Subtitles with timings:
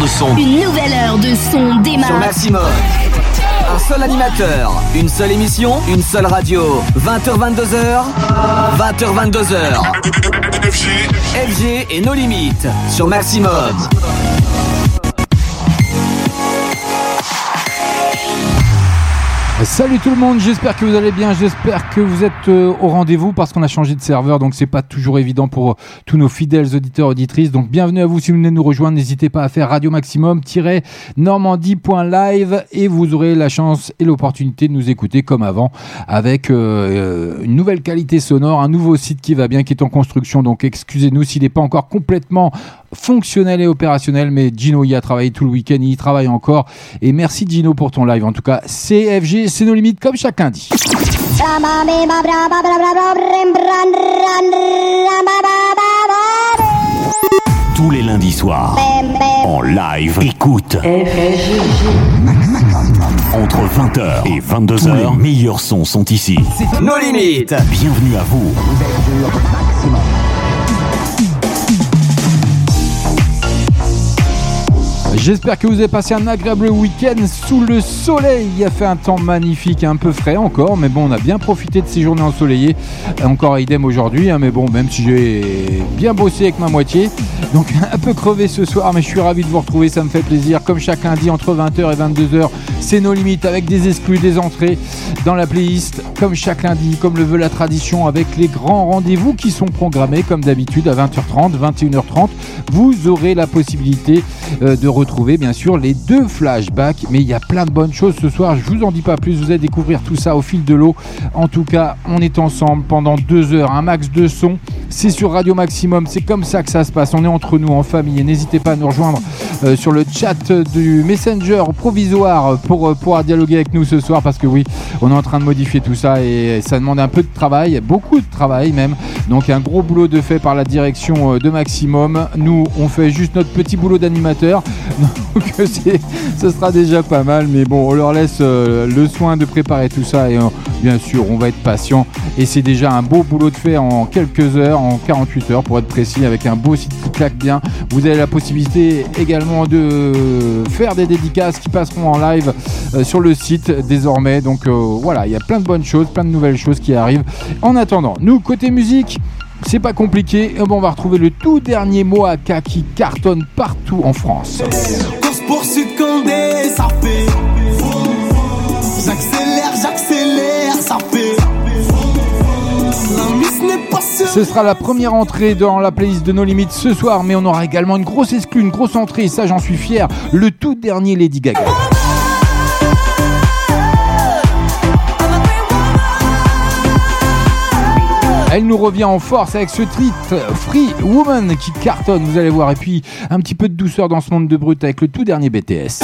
[0.00, 0.36] de son.
[0.36, 2.08] Une nouvelle heure de son démarre.
[2.08, 2.62] Sur Maximum.
[3.74, 6.82] Un seul animateur, une seule émission, une seule radio.
[6.98, 8.02] 20h22h,
[8.78, 9.82] 20h22h.
[10.72, 13.76] FG et nos limites sur Maximum.
[19.64, 22.88] Salut tout le monde, j'espère que vous allez bien, j'espère que vous êtes euh, au
[22.88, 25.74] rendez-vous parce qu'on a changé de serveur donc c'est pas toujours évident pour euh,
[26.06, 27.50] tous nos fidèles auditeurs auditrices.
[27.50, 32.64] Donc bienvenue à vous si vous venez nous rejoindre, n'hésitez pas à faire radio maximum-normandie.live
[32.72, 35.70] et vous aurez la chance et l'opportunité de nous écouter comme avant
[36.08, 39.90] avec euh, une nouvelle qualité sonore, un nouveau site qui va bien qui est en
[39.90, 42.50] construction donc excusez-nous s'il n'est pas encore complètement
[42.92, 46.66] fonctionnel et opérationnel mais Gino y a travaillé tout le week-end, il y travaille encore
[47.00, 50.40] et merci Gino pour ton live en tout cas CFG c'est nos limites comme chaque
[50.40, 50.68] lundi.
[57.74, 58.76] Tous les lundis soirs,
[59.44, 60.76] en live, écoute.
[63.32, 66.36] Entre 20h et 22h, les meilleurs sons sont ici.
[66.82, 67.54] Nos limites.
[67.70, 68.52] Bienvenue à vous.
[75.22, 78.48] J'espère que vous avez passé un agréable week-end sous le soleil.
[78.56, 81.38] Il a fait un temps magnifique, un peu frais encore, mais bon, on a bien
[81.38, 82.74] profité de ces journées ensoleillées.
[83.22, 87.10] Encore idem aujourd'hui, hein, mais bon, même si j'ai bien bossé avec ma moitié,
[87.52, 90.08] donc un peu crevé ce soir, mais je suis ravi de vous retrouver, ça me
[90.08, 90.64] fait plaisir.
[90.64, 92.48] Comme chaque lundi entre 20h et 22h,
[92.80, 94.78] c'est nos limites avec des exclus, des entrées
[95.26, 99.34] dans la playlist, comme chaque lundi, comme le veut la tradition, avec les grands rendez-vous
[99.34, 102.30] qui sont programmés comme d'habitude à 20h30, 21h30.
[102.72, 104.24] Vous aurez la possibilité
[104.62, 107.92] euh, de retrouver bien sûr les deux flashbacks, mais il y a plein de bonnes
[107.92, 108.56] choses ce soir.
[108.56, 110.94] Je vous en dis pas plus, vous allez découvrir tout ça au fil de l'eau.
[111.34, 114.58] En tout cas, on est ensemble pendant deux heures, un max de son.
[114.88, 117.14] C'est sur Radio Maximum, c'est comme ça que ça se passe.
[117.14, 119.20] On est entre nous en famille et n'hésitez pas à nous rejoindre
[119.62, 124.22] euh, sur le chat du Messenger provisoire pour euh, pouvoir dialoguer avec nous ce soir
[124.22, 124.64] parce que oui,
[125.00, 127.80] on est en train de modifier tout ça et ça demande un peu de travail,
[127.80, 128.96] beaucoup de travail même.
[129.28, 132.26] Donc un gros boulot de fait par la direction euh, de Maximum.
[132.36, 134.62] Nous, on fait juste notre petit boulot d'animateur.
[135.34, 136.00] Donc c'est-
[136.38, 139.88] ce sera déjà pas mal, mais bon, on leur laisse euh, le soin de préparer
[139.88, 140.42] tout ça et euh,
[140.82, 142.06] bien sûr, on va être patient.
[142.38, 145.78] Et c'est déjà un beau boulot de fait en quelques heures, en 48 heures pour
[145.78, 147.60] être précis, avec un beau site qui claque bien.
[147.90, 150.12] Vous avez la possibilité également de
[150.70, 152.52] faire des dédicaces qui passeront en live
[152.94, 154.40] euh, sur le site désormais.
[154.40, 156.94] Donc euh, voilà, il y a plein de bonnes choses, plein de nouvelles choses qui
[156.94, 157.24] arrivent.
[157.62, 159.18] En attendant, nous, côté musique,
[159.66, 160.52] c'est pas compliqué.
[160.54, 164.62] Eh ben, on va retrouver le tout dernier Moaka qui cartonne partout en France.
[165.22, 167.26] Course poursuite Condé, ça fait.
[169.04, 171.36] J'accélère, j'accélère, ça fait.
[174.26, 177.44] Ce sera la première entrée dans la playlist de nos limites ce soir, mais on
[177.44, 180.74] aura également une grosse exclue, une grosse entrée, et ça j'en suis fier, le tout
[180.74, 181.60] dernier Lady Gaga.
[188.52, 192.72] Elle nous revient en force avec ce titre Free Woman qui cartonne, vous allez voir.
[192.72, 195.22] Et puis un petit peu de douceur dans ce monde de brut avec le tout
[195.22, 196.02] dernier BTS.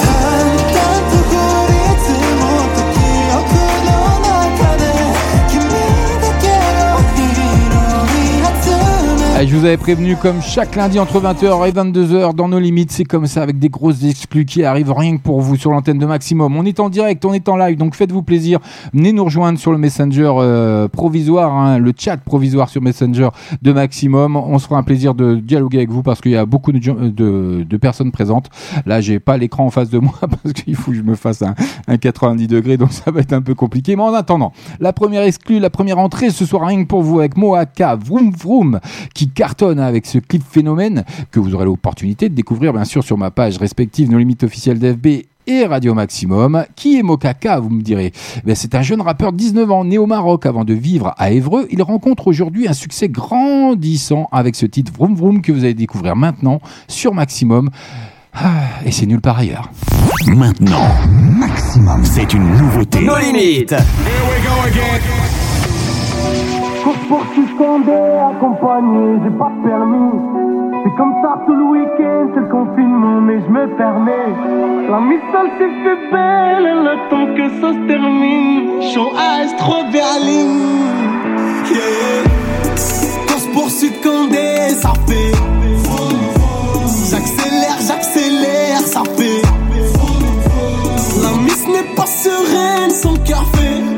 [9.45, 13.05] Je vous avais prévenu comme chaque lundi entre 20h et 22h dans nos limites, c'est
[13.05, 16.07] comme ça avec des grosses exclus qui arrivent rien que pour vous sur l'antenne de
[16.07, 16.57] Maximum.
[16.57, 18.61] On est en direct, on est en live, donc faites-vous plaisir.
[18.95, 23.29] Venez nous rejoindre sur le Messenger euh, provisoire, hein, le chat provisoire sur Messenger
[23.61, 24.37] de Maximum.
[24.37, 26.79] On se fera un plaisir de dialoguer avec vous parce qu'il y a beaucoup de,
[26.79, 28.49] de, de personnes présentes.
[28.87, 31.43] Là, j'ai pas l'écran en face de moi parce qu'il faut que je me fasse
[31.43, 31.55] un,
[31.89, 33.97] un 90 degrés, donc ça va être un peu compliqué.
[33.97, 37.19] Mais en attendant, la première exclue, la première entrée, ce soir rien que pour vous
[37.19, 38.81] avec Moaka Vroom Vroom
[39.15, 43.19] qui cartonne avec ce clip phénomène que vous aurez l'opportunité de découvrir bien sûr sur
[43.19, 45.07] ma page respective Nos Limites officielles d'FB
[45.49, 46.65] et Radio Maximum.
[46.75, 48.13] Qui est Mokaka, vous me direz?
[48.45, 51.31] Bien, C'est un jeune rappeur de 19 ans, né au Maroc avant de vivre à
[51.31, 51.67] Évreux.
[51.71, 56.17] Il rencontre aujourd'hui un succès grandissant avec ce titre Vroom Vroom que vous allez découvrir
[56.17, 57.71] maintenant sur Maximum.
[58.35, 59.71] Ah, Et c'est nulle part ailleurs.
[60.27, 60.89] Maintenant,
[61.39, 63.01] Maximum, c'est une nouveauté.
[63.01, 63.75] Nos limites.
[63.75, 65.46] Course
[67.09, 70.21] poursuite Condé, accompagné, j'ai pas permis.
[70.85, 74.33] C'est comme ça tout le week-end, c'est le confinement, mais je me permets.
[74.91, 78.83] La missile s'est fait belle, elle attend que ça se termine.
[78.83, 80.51] Show Astro Berlin.
[81.71, 82.23] Yeah.
[83.27, 85.33] Course poursuite Condé, ça fait.
[87.11, 89.43] J'accélère, j'accélère, ça fait.
[91.23, 93.97] La miss n'est pas sereine, son cœur fait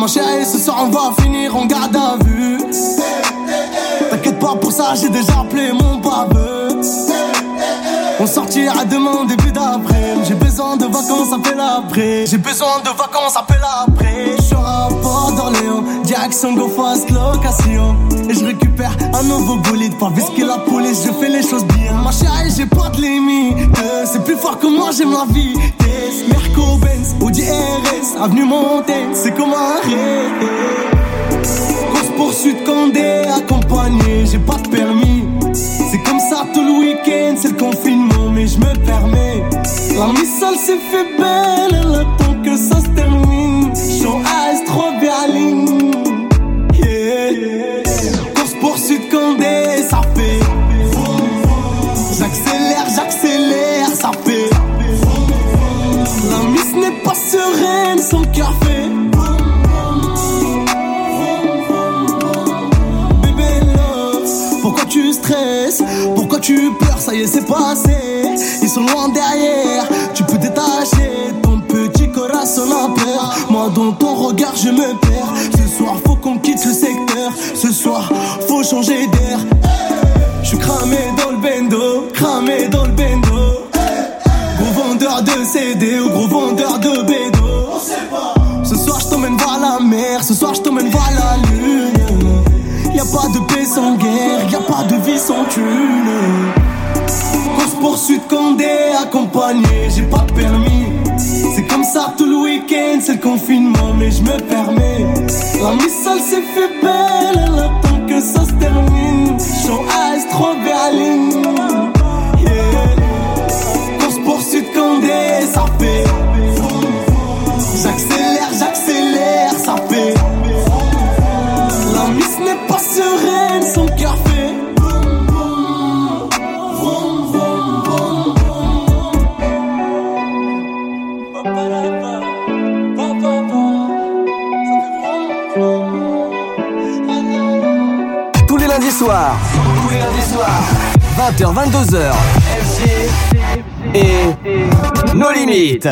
[0.00, 2.56] Mon chéri, ce soir on va finir en garde à vue.
[4.40, 6.80] pas pour ça, j'ai déjà appelé mon baveux.
[8.18, 10.14] On sortira demain début d'après.
[10.26, 12.24] J'ai besoin de vacances, appelle après.
[12.26, 14.36] J'ai besoin de vacances, appelle après.
[14.38, 17.94] Je à Port d'Orléans, direction go fast location.
[18.30, 21.89] Et je récupère un nouveau bolide, pas que la police, je fais les choses bien.
[22.56, 23.56] J'ai pas de limite.
[24.04, 25.54] C'est plus fort que moi, j'aime la vie.
[26.28, 30.32] Merco Benz, Audi RS, avenue Montaigne, c'est comme un rêve.
[31.92, 35.24] Course poursuite Condé, accompagné, j'ai pas de permis.
[35.52, 39.44] C'est comme ça tout le week-end, c'est le confinement, mais je me permets.
[39.96, 43.72] La missile s'est fait belle, elle attend que ça se termine.
[54.02, 54.08] La
[56.50, 58.88] miss n'est pas sereine, son cœur fait.
[66.14, 66.98] Pourquoi tu pleures?
[66.98, 68.24] Ça y est, c'est passé.
[68.62, 69.86] Ils sont loin derrière.
[70.14, 73.36] Tu peux détacher ton petit corazon à peur.
[73.50, 75.32] Moi, dans ton regard, je me perds.
[75.56, 77.32] Ce soir, faut qu'on quitte le secteur.
[77.54, 78.10] Ce soir,
[78.48, 79.38] faut changer d'air.
[80.42, 83.19] Je suis cramé dans le bendo, cramé dans le bendo.
[85.50, 87.72] CD ou gros vendeur de bédo.
[88.62, 90.22] Ce soir, je t'emmène voir la mer.
[90.22, 91.90] Ce soir, je t'emmène voir la lune.
[92.94, 96.10] Y a pas de paix sans guerre, y a pas de vie sans thune.
[97.56, 98.64] Course poursuite Condé
[99.02, 100.86] accompagné, j'ai pas de permis.
[101.18, 105.04] C'est comme ça tout le week-end, c'est le confinement, mais je me permets.
[105.60, 109.36] La missile s'est fait belle, elle attend que ça se termine.
[109.66, 109.82] Show
[110.14, 111.50] Ice, trop berline.
[111.70, 111.99] Yeah.
[111.99, 111.99] Course
[114.90, 115.64] fondé, ça.
[117.82, 120.14] J'accélère, j'accélère, ça paie.
[121.94, 124.54] La miss n'est pas sereine, son cœur fait.
[138.46, 139.36] Tous les lundis soirs,
[141.18, 142.39] 20h-22h
[143.94, 145.88] et nos limites.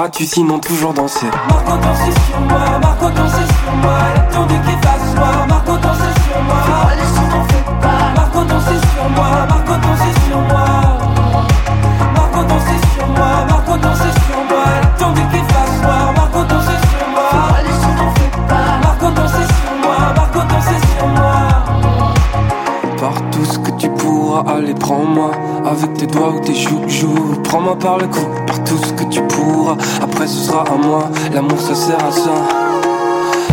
[0.00, 4.88] Feras-tu sinon toujours danser Marco dansez sur moi, Marco dansez sur moi Elle attendu qu'il
[4.88, 6.56] fasse noir, Marco dansez sur moi
[6.90, 10.66] Allez sur t'en fais pas Marco dansez sur moi, Marco dansez sur moi
[12.14, 16.80] Marco dansez sur moi, Marco dansez sur moi Elle attendu qu'il fasse noir, Marco dansez
[16.80, 17.28] sur moi
[17.58, 21.60] Allez sur t'en fais pas Marco dansez sur moi, Marco dansez sur moi
[23.00, 25.30] par tout ce que tu pourras, allez prends-moi
[25.64, 26.84] Avec tes doigts ou tes joues,
[27.42, 28.20] Prends-moi par le cou,
[30.50, 31.02] sera à moi,
[31.32, 32.34] l'amour ça sert à ça.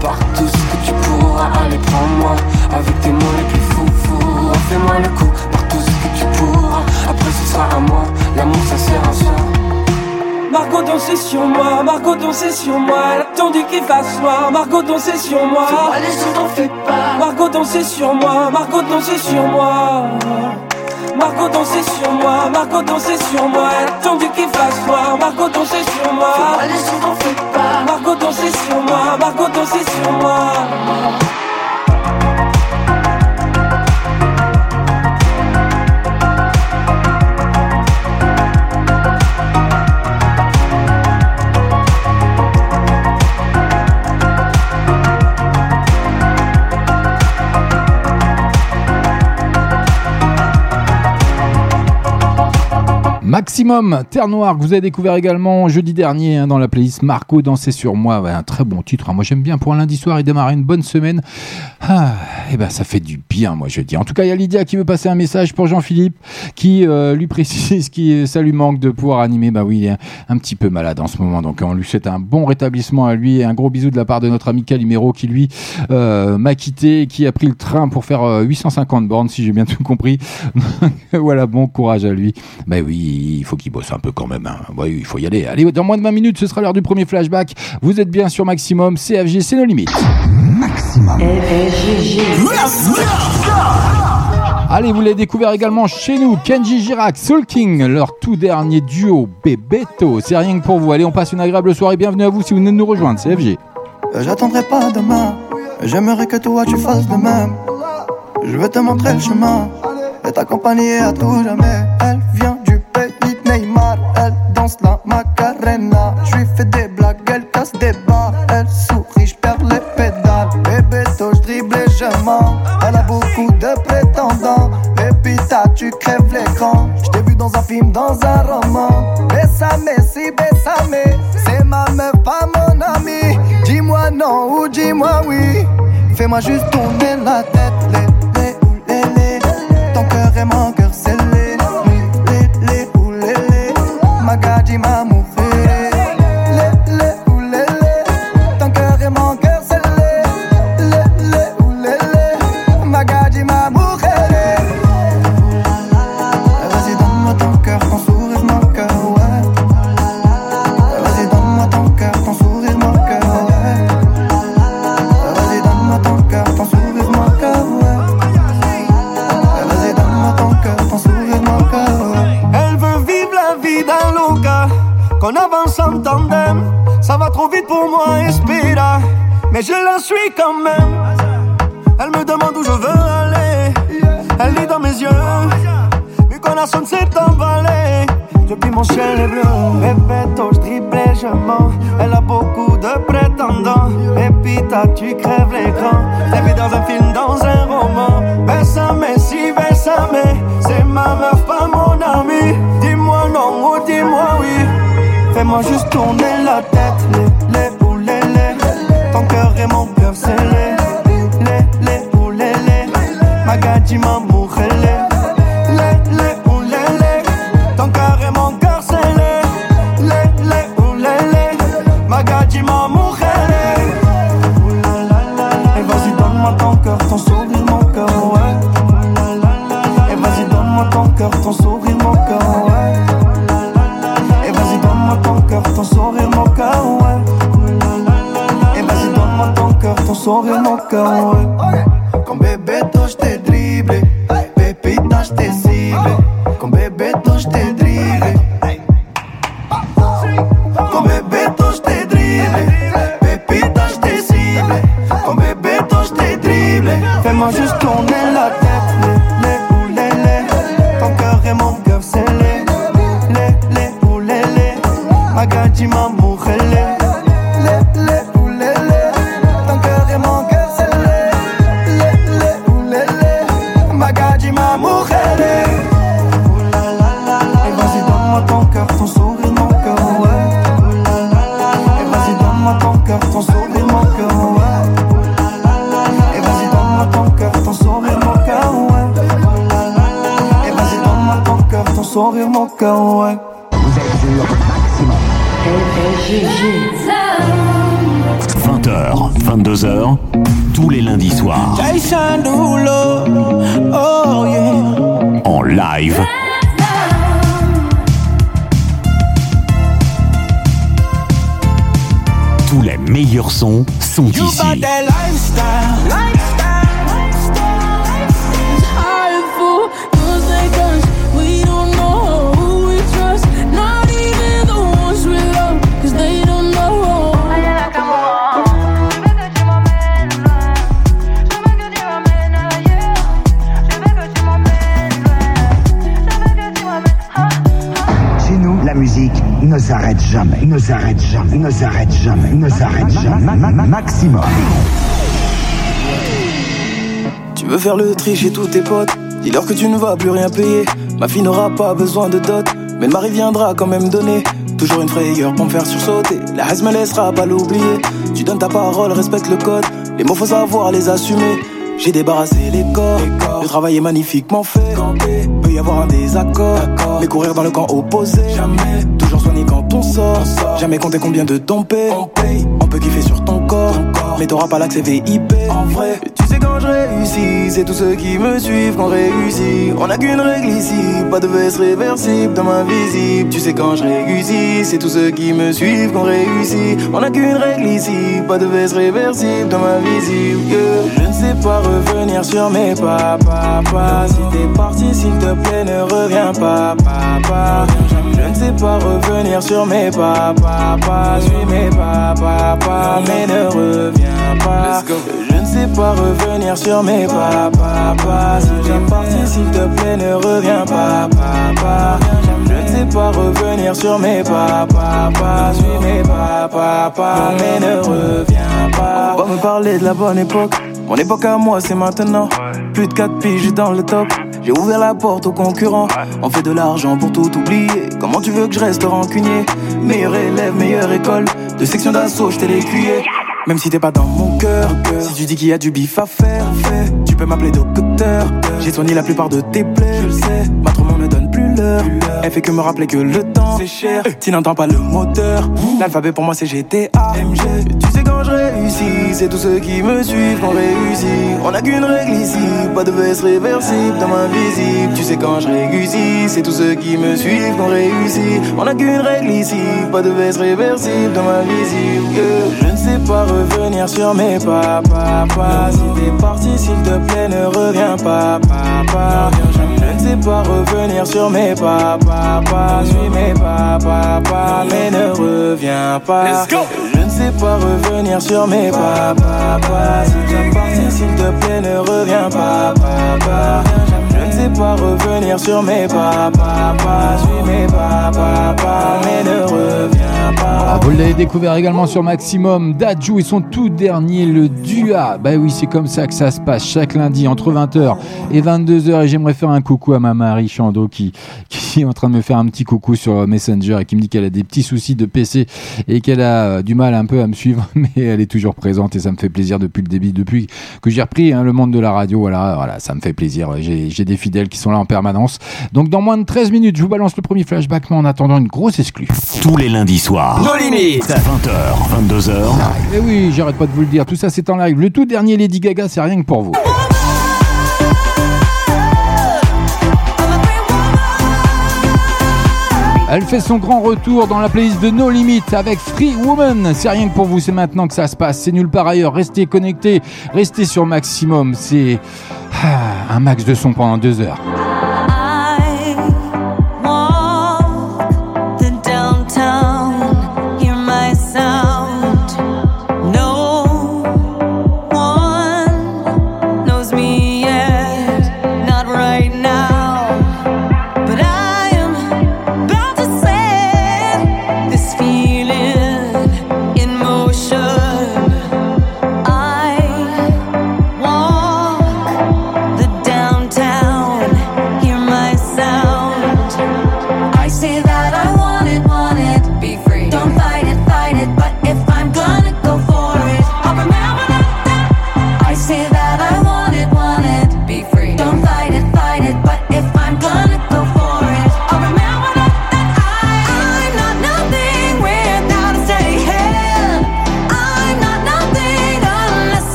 [0.00, 2.34] Par tout ce que tu pourras, allez prends-moi.
[2.72, 4.52] Avec tes mots les plus fous, fous.
[4.68, 6.82] Fais-moi le coup, par tout ce que tu pourras.
[7.10, 8.04] Après ce sera à moi,
[8.36, 9.34] l'amour ça sert à ça.
[10.50, 12.96] Margot dansez sur moi, Margot dansez sur moi.
[13.14, 15.66] Elle a attendu qu'il fasse noir, Margot dansez sur moi.
[15.94, 17.18] Allez sur t'en fais pas.
[17.18, 20.04] Margot dansez sur moi, Margot dansez sur moi
[21.18, 23.68] Margot dansez sur moi, Margot dansez sur moi.
[23.80, 26.34] Elle attendu qu'il fasse noir, Margot dansez sur moi.
[26.60, 30.52] Allez sur t'en fais pas Margot dansez sur moi, Margot dansez sur moi
[53.38, 57.40] Maximum, Terre Noire, que vous avez découvert également jeudi dernier hein, dans la playlist Marco
[57.40, 58.16] Danser sur moi.
[58.28, 59.10] un très bon titre.
[59.10, 59.12] Hein.
[59.12, 61.22] Moi, j'aime bien pour un lundi soir, il démarre une bonne semaine.
[61.80, 62.14] Ah,
[62.50, 63.96] et eh ben, ça fait du bien, moi, je dis.
[63.96, 66.16] En tout cas, il y a Lydia qui veut passer un message pour Jean-Philippe
[66.58, 69.52] qui euh, lui précise que ça lui manque de pouvoir animer.
[69.52, 69.96] Bah oui, il est
[70.28, 71.40] un, petit peu malade en ce moment.
[71.40, 74.04] Donc, on lui souhaite un bon rétablissement à lui et un gros bisou de la
[74.04, 75.48] part de notre ami Calimero qui, lui,
[75.92, 79.44] euh, m'a quitté et qui a pris le train pour faire 850 euh, bornes, si
[79.44, 80.18] j'ai bien tout compris.
[81.12, 82.34] voilà, bon courage à lui.
[82.66, 84.46] Bah oui, il faut qu'il bosse un peu quand même.
[84.46, 84.56] Hein.
[84.76, 85.46] Oui, il faut y aller.
[85.46, 87.52] Allez, dans moins de 20 minutes, ce sera l'heure du premier flashback.
[87.82, 88.96] Vous êtes bien sur Maximum.
[88.96, 89.94] CFG, c'est nos limites.
[90.58, 91.18] Maximum.
[94.70, 99.26] Allez, vous l'avez découvert également chez nous, Kenji Girac, Soul King, leur tout dernier duo,
[99.42, 100.20] Bebeto.
[100.20, 100.92] C'est rien que pour vous.
[100.92, 101.96] Allez, on passe une agréable soirée.
[101.96, 103.56] Bienvenue à vous si vous venez de nous rejoindre, CFG.
[104.14, 105.36] Euh, j'attendrai pas demain,
[105.82, 107.54] j'aimerais que toi tu fasses de même.
[108.44, 109.70] Je veux te montrer le chemin
[110.26, 111.86] et t'accompagner à tout jamais.
[112.02, 116.14] Elle vient du pays de Neymar, elle danse la Macarena.
[116.24, 120.50] Je lui fais des blagues, elle casse des barres, elle sourit, je perds les pédales.
[120.62, 122.04] Bébé, je dribble et je
[125.78, 126.88] tu crèves l'écran.
[127.04, 129.14] Je t'ai vu dans un film, dans un roman.
[129.28, 130.96] Bessame, si bessame,
[131.46, 133.38] c'est ma meuf, pas mon ami.
[133.64, 135.64] Dis-moi non ou dis-moi oui.
[136.16, 137.72] Fais-moi juste tourner la tête.
[139.94, 140.72] Ton cœur est mon
[348.34, 349.10] chez tous tes potes
[349.42, 350.84] Dis-leur que tu ne vas plus rien payer.
[351.18, 352.66] Ma fille n'aura pas besoin de dot.
[353.00, 354.42] Mais le mari viendra quand même donner.
[354.76, 356.38] Toujours une frayeur pour me faire sursauter.
[356.56, 358.02] La haine me laissera pas l'oublier.
[358.34, 359.84] Tu donnes ta parole, respecte le code.
[360.18, 361.58] Les mots faut savoir les assumer.
[361.98, 363.20] J'ai débarrassé les corps.
[363.60, 364.94] Le travail est magnifiquement fait.
[365.62, 366.78] Peut y avoir un désaccord.
[367.20, 368.42] Mais courir dans le camp opposé.
[368.54, 369.04] Jamais.
[369.18, 370.42] Toujours soigné quand on sort.
[370.78, 372.12] Jamais compter combien de ton paye.
[372.80, 373.96] On peut kiffer sur ton corps.
[374.38, 375.54] Mais t'auras pas l'accès VIP.
[375.70, 379.94] En vrai, tu sais quand je réussis, c'est tous ceux qui me suivent qu'on réussit.
[379.98, 383.50] On a qu'une règle ici, pas de veste réversible dans ma visible.
[383.50, 386.98] Tu sais quand je réussis, c'est tous ceux qui me suivent qu'on réussit.
[387.12, 390.60] On a qu'une règle ici, pas de veste réversible dans ma visible.
[391.16, 394.26] Je ne sais pas revenir sur mes pas, papa.
[394.28, 397.86] Si t'es parti, s'il te plaît, ne reviens pas, papa.
[398.32, 401.38] Je ne sais pas revenir sur mes pas, papa.
[401.40, 405.02] Suis mes pas, papa, mais ne reviens pas.
[405.78, 408.58] Je sais pas revenir sur mes pas, papa.
[408.60, 412.18] Si parti, s'il te plaît, ne reviens pas, papa.
[412.66, 415.72] Je ne sais pas revenir sur mes pas, papa.
[415.74, 419.36] Suis mes pas, mais ne reviens pas.
[419.36, 420.74] On va me parler de la bonne époque.
[421.06, 422.48] Mon époque à moi, c'est maintenant.
[422.92, 424.26] Plus de 4 piges dans le top.
[424.62, 426.08] J'ai ouvert la porte aux concurrents.
[426.42, 428.08] On fait de l'argent pour tout oublier.
[428.18, 429.64] Comment tu veux que je reste rancunier?
[430.02, 431.44] Meilleur élève, meilleure école.
[431.78, 433.22] De section d'assaut, j'étais l'écuyer.
[433.68, 434.88] Même si t'es pas dans mon cœur,
[435.20, 436.64] si tu dis qu'il y a du bif à faire,
[437.26, 438.46] tu peux m'appeler docteur.
[438.80, 440.70] J'ai soigné la plupart de tes plaies, je le sais.
[440.82, 442.02] Ma trop ne donne plus l'heure.
[442.42, 444.22] Elle fait que me rappeler que le temps c'est cher.
[444.40, 445.68] Tu n'entends pas le moteur.
[446.00, 447.34] L'alphabet pour moi c'est GTA.
[447.36, 447.60] MG.
[448.00, 451.28] Tu sais quand je réussis, c'est tous ceux qui me suivent qu'on réussit.
[451.62, 452.56] On a qu'une règle ici,
[452.94, 455.12] pas de veste réversible dans ma visible.
[455.14, 458.62] Tu sais quand je réussis, c'est tous ceux qui me suivent qu'on réussit.
[458.78, 459.76] On a qu'une règle ici,
[460.10, 462.87] pas de veste réversible dans ma visible.
[463.08, 465.90] Sais pas revenir sur mes pas, papa.
[465.90, 469.50] Si t'es parti, s'il te plaît, ne reviens pas, papa.
[469.74, 473.02] Je ne sais pas revenir sur mes pas, papa.
[473.04, 476.66] Suis mes pas, papa, mais ne reviens pas.
[477.14, 480.24] Je ne sais pas revenir sur mes pas, papa.
[480.24, 483.84] Si t'es parti, s'il te plaît, ne reviens pas, papa.
[484.30, 487.36] Je ne sais pas revenir sur mes pas, papa.
[490.90, 495.36] Ah, vous l'avez découvert également sur Maximum, Dajou et son tout dernier, le Dua.
[495.36, 498.16] Bah oui, c'est comme ça que ça se passe chaque lundi entre 20h
[498.50, 499.24] et 22h.
[499.24, 501.32] Et j'aimerais faire un coucou à ma Marie Chando qui,
[501.68, 504.22] qui est en train de me faire un petit coucou sur Messenger et qui me
[504.22, 505.66] dit qu'elle a des petits soucis de PC
[506.08, 508.74] et qu'elle a euh, du mal un peu à me suivre, mais elle est toujours
[508.74, 510.68] présente et ça me fait plaisir depuis le début, depuis
[511.02, 512.40] que j'ai repris hein, le monde de la radio.
[512.40, 513.74] Voilà, voilà, ça me fait plaisir.
[513.78, 515.58] J'ai des fidèles qui sont là en permanence.
[515.92, 518.58] Donc dans moins de 13 minutes, je vous balance le premier flashback, mais en attendant
[518.58, 519.28] une grosse exclue.
[519.62, 520.62] Tous les lundis soirs.
[520.62, 521.28] Nos limites.
[521.28, 522.50] 20h, 22h.
[523.12, 524.98] Et Eh oui, j'arrête pas de vous le dire, tout ça c'est en live.
[524.98, 526.72] Le tout dernier Lady Gaga, c'est rien que pour vous.
[533.30, 536.92] Elle fait son grand retour dans la playlist de No Limit avec Free Woman.
[536.94, 538.58] C'est rien que pour vous, c'est maintenant que ça se passe.
[538.58, 539.34] C'est nulle part ailleurs.
[539.34, 540.22] Restez connectés,
[540.54, 541.74] restez sur maximum.
[541.74, 542.18] C'est
[542.82, 544.58] ah, un max de son pendant deux heures.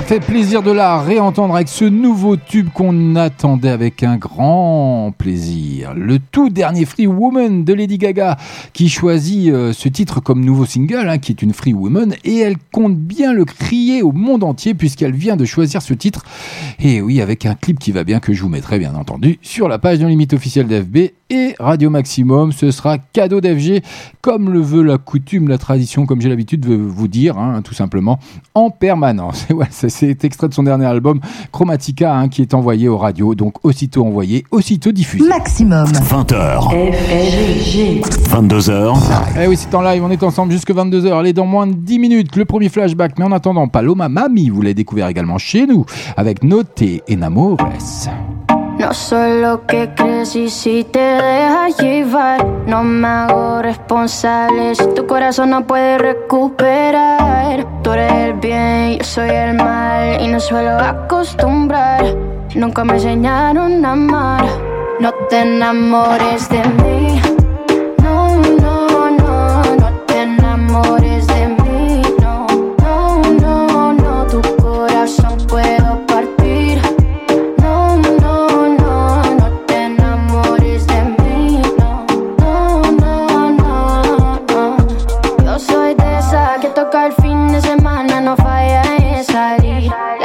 [0.00, 5.12] Ça fait plaisir de la réentendre avec ce nouveau tube qu'on attendait avec un grand
[5.16, 5.92] plaisir.
[5.94, 8.38] Le tout dernier Free Woman de Lady Gaga
[8.72, 12.38] qui choisit euh, ce titre comme nouveau single, hein, qui est une Free Woman, et
[12.38, 16.24] elle compte bien le crier au monde entier puisqu'elle vient de choisir ce titre.
[16.78, 19.68] Et oui, avec un clip qui va bien que je vous mettrai bien entendu sur
[19.68, 22.52] la page de limite officielle d'FB et Radio Maximum.
[22.52, 23.82] Ce sera cadeau d'FG
[24.20, 27.74] comme le veut la coutume, la tradition, comme j'ai l'habitude de vous dire, hein, tout
[27.74, 28.18] simplement,
[28.54, 29.46] en permanence.
[29.50, 31.20] Et c'est extrait de son dernier album
[31.52, 35.26] Chromatica hein, qui est envoyé aux radios, donc aussitôt envoyé, aussitôt diffusé.
[35.28, 35.86] Maximum.
[35.86, 36.70] 20h.
[38.28, 39.00] 22h.
[39.40, 41.12] Eh oui, c'est en live, on est ensemble jusque 22h.
[41.12, 43.18] Allez, dans moins de 10 minutes, le premier flashback.
[43.18, 47.58] Mais en attendant, Paloma Mami, vous l'avez découvert également chez nous avec Noté Enamores.
[48.80, 54.74] No soy lo que crees y si te dejas llevar, no me hago responsable.
[54.74, 60.28] Si tu corazón no puede recuperar, tú eres el bien, yo soy el mal y
[60.28, 62.16] no suelo acostumbrar.
[62.54, 64.46] Nunca me enseñaron a amar.
[64.98, 67.29] No te enamores de mí.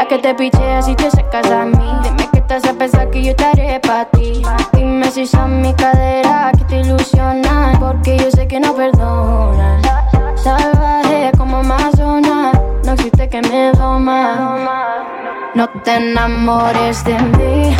[0.07, 1.89] Que te pichea si te secas a mí.
[2.03, 4.43] Dime que te hace pensar que yo estaré para ti.
[4.73, 9.81] Dime si son mi cadera que te ilusionan, porque yo sé que no perdonan.
[10.35, 12.51] Salvaje como Amazona,
[12.83, 15.05] no existe que me doma.
[15.55, 17.75] No te enamores de mí.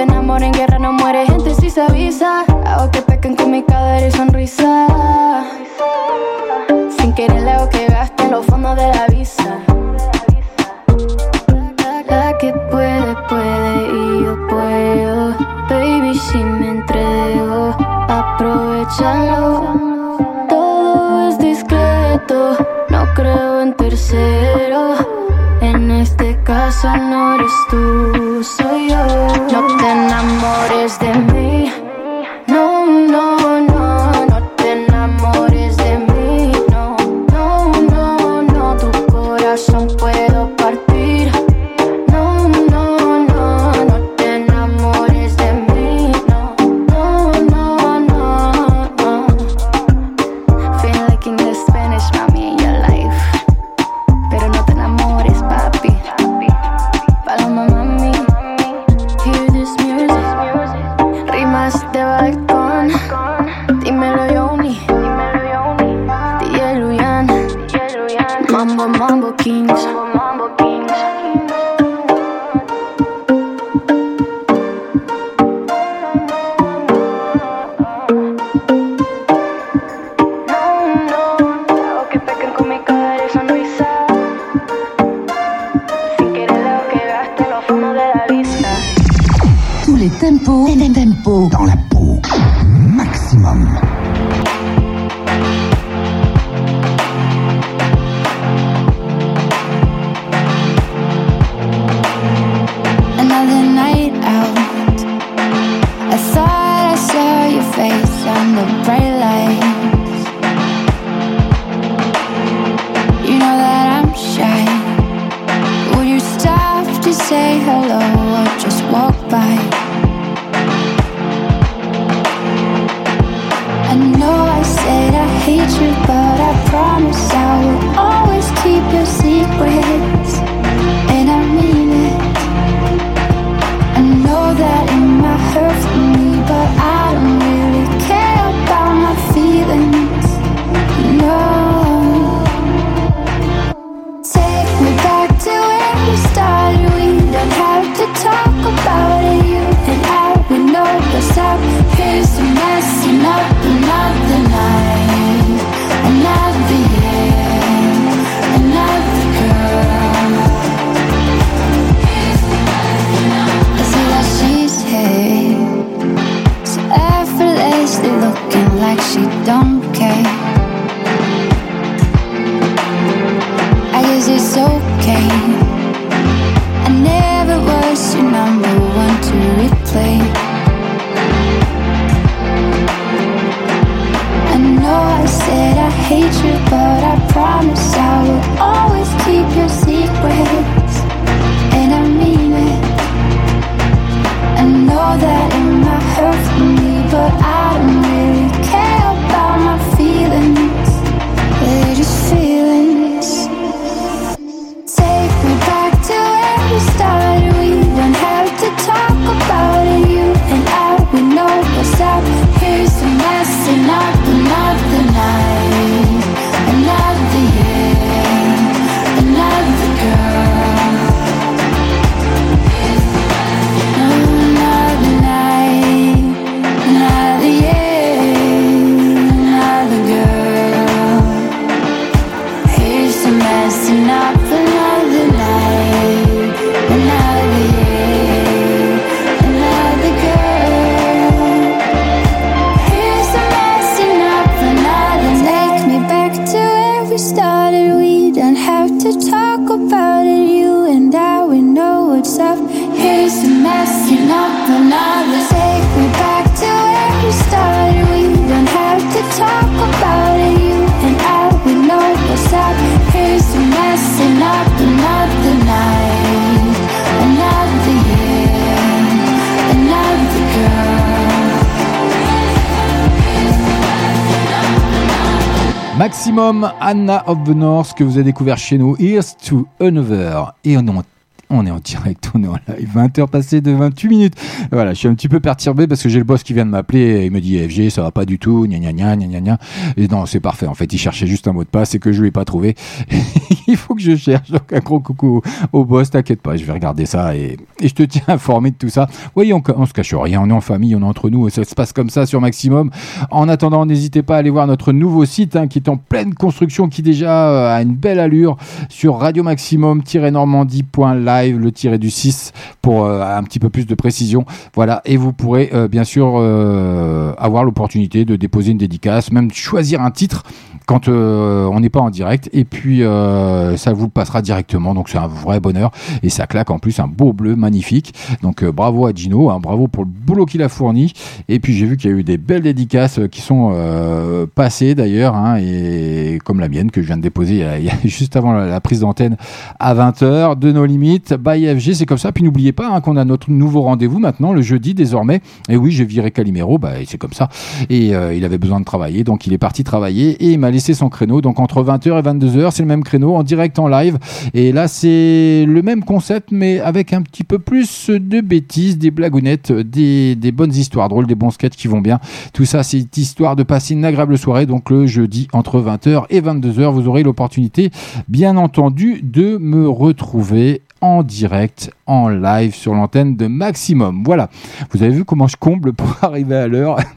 [0.00, 2.46] Te enamores en guerra, no muere gente si se avisa.
[2.64, 4.86] Hago que pequen con mi cadera y sonrisa.
[6.98, 7.89] Sin querer le hago que
[277.30, 278.96] of the North que vous avez découvert chez nous.
[278.98, 280.52] Here's to Another.
[280.64, 281.04] Et on est en
[281.52, 284.34] on est en direct, on est en live, 20h passées de 28 minutes.
[284.70, 286.70] Voilà, je suis un petit peu perturbé parce que j'ai le boss qui vient de
[286.70, 289.40] m'appeler et il me dit FG, ça va pas du tout, gna gna gna gna
[289.40, 289.58] gna.
[289.96, 290.66] Et non, c'est parfait.
[290.66, 292.44] En fait, il cherchait juste un mot de passe et que je lui ai pas
[292.44, 292.76] trouvé.
[293.70, 294.50] il faut que je cherche.
[294.50, 298.02] Donc, un gros coucou au boss, t'inquiète pas, je vais regarder ça et, je te
[298.02, 299.08] tiens informé de tout ça.
[299.36, 301.64] Oui, on, on se cache rien, on est en famille, on est entre nous, ça
[301.64, 302.90] se passe comme ça sur Maximum.
[303.30, 306.34] En attendant, n'hésitez pas à aller voir notre nouveau site hein, qui est en pleine
[306.34, 308.56] construction, qui déjà euh, a une belle allure
[308.88, 312.52] sur Radio Maximum-normandie.live, le tiré du 6
[312.82, 314.44] pour euh, un petit peu plus de précision.
[314.74, 316.20] Voilà, et vous pourrez euh, bien sûr
[317.38, 320.44] avoir l'opportunité de déposer une dédicace, même choisir un titre
[320.86, 323.02] quand on n'est pas en direct et puis
[323.76, 324.94] ça vous passera directement.
[324.94, 325.90] Donc c'est un vrai bonheur.
[326.22, 328.14] Et ça claque en plus un beau bleu magnifique.
[328.42, 331.12] Donc euh, bravo à Gino hein, bravo pour le boulot qu'il a fourni.
[331.48, 334.46] Et puis j'ai vu qu'il y a eu des belles dédicaces euh, qui sont euh,
[334.52, 337.64] passées d'ailleurs hein, et comme la mienne que je viens de déposer
[338.04, 339.36] juste avant la, prise d'antenne
[339.78, 342.32] à 20h de nos limites by FG c'est comme ça.
[342.32, 345.40] Puis n'oubliez pas hein, qu'on a notre nouveau rendez-vous maintenant le jeudi désormais.
[345.68, 347.48] Et oui j'ai viré Calimero bah, c'est comme ça.
[347.88, 350.70] Et euh, il avait besoin de travailler donc il est parti travailler et il m'a
[350.70, 351.40] laissé son créneau.
[351.40, 354.16] Donc entre 20h et 22h c'est le même créneau en direct en live.
[354.54, 359.10] Et là c'est le même concept mais avec un petit peu plus de bêtises des
[359.10, 362.20] blagounettes des, bonnes histoires drôles des bons sketchs qui vont bien.
[362.52, 366.40] Tout ça c'est histoire de passer une agréable soirée donc le jeudi entre 20h et
[366.40, 367.90] 22h vous aurez l'opportunité
[368.28, 374.22] bien entendu de me retrouver en direct, en live sur l'antenne de Maximum.
[374.24, 374.50] Voilà.
[374.90, 376.96] Vous avez vu comment je comble pour arriver à l'heure?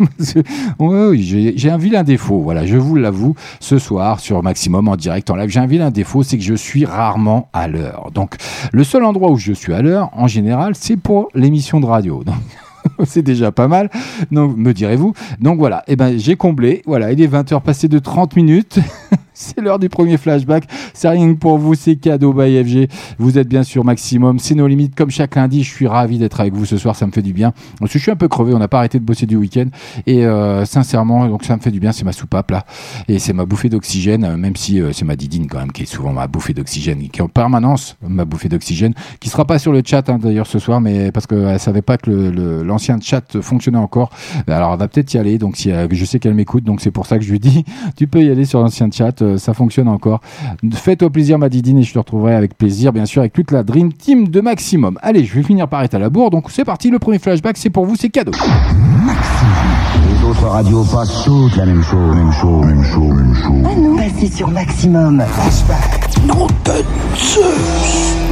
[0.79, 2.41] Oui, j'ai un vilain défaut.
[2.41, 3.35] Voilà, je vous l'avoue.
[3.59, 6.53] Ce soir sur Maximum en direct, en live, j'ai un vilain défaut, c'est que je
[6.53, 8.11] suis rarement à l'heure.
[8.13, 8.35] Donc,
[8.71, 12.23] le seul endroit où je suis à l'heure, en général, c'est pour l'émission de radio.
[12.23, 12.35] Donc,
[13.05, 13.89] c'est déjà pas mal.
[14.31, 15.13] Donc, me direz-vous.
[15.39, 16.81] Donc voilà, eh ben, j'ai comblé.
[16.85, 18.79] Voilà, il est 20h passé de 30 minutes.
[19.33, 20.65] C'est l'heure du premier flashback.
[20.93, 22.89] C'est rien que pour vous, c'est cadeau by FG.
[23.17, 24.39] Vous êtes bien sûr maximum.
[24.39, 25.63] C'est nos limites comme chaque lundi.
[25.63, 26.95] Je suis ravi d'être avec vous ce soir.
[26.95, 27.53] Ça me fait du bien.
[27.81, 28.53] Je suis un peu crevé.
[28.53, 29.67] On n'a pas arrêté de bosser du week-end.
[30.05, 31.91] Et euh, sincèrement, donc ça me fait du bien.
[31.91, 32.65] C'est ma soupape là.
[33.07, 35.83] Et c'est ma bouffée d'oxygène, euh, même si euh, c'est ma didine quand même qui
[35.83, 39.59] est souvent ma bouffée d'oxygène, qui est en permanence ma bouffée d'oxygène, qui sera pas
[39.59, 42.11] sur le chat hein, d'ailleurs ce soir, mais parce qu'elle savait pas que
[42.63, 44.09] l'ancien chat fonctionnait encore.
[44.47, 45.37] Alors elle va peut-être y aller.
[45.37, 47.65] Donc si euh, je sais qu'elle m'écoute, donc c'est pour ça que je lui dis,
[47.95, 50.21] tu peux y aller sur l'ancien chat, euh, ça fonctionne encore.
[50.73, 53.63] Fais-toi plaisir ma didine et je te retrouverai avec plaisir, bien sûr, avec toute la
[53.63, 54.97] Dream Team de Maximum.
[55.01, 56.29] Allez, je vais finir par être à la bourre.
[56.29, 58.31] Donc c'est parti, le premier flashback, c'est pour vous, c'est cadeau.
[58.33, 63.63] Les autres radios passent toutes la même chose, même chose, même chose, même chose.
[63.65, 65.23] Ah non, passez sur maximum.
[65.27, 66.25] Flashback.
[66.25, 66.83] Non de
[67.17, 68.22] Zeus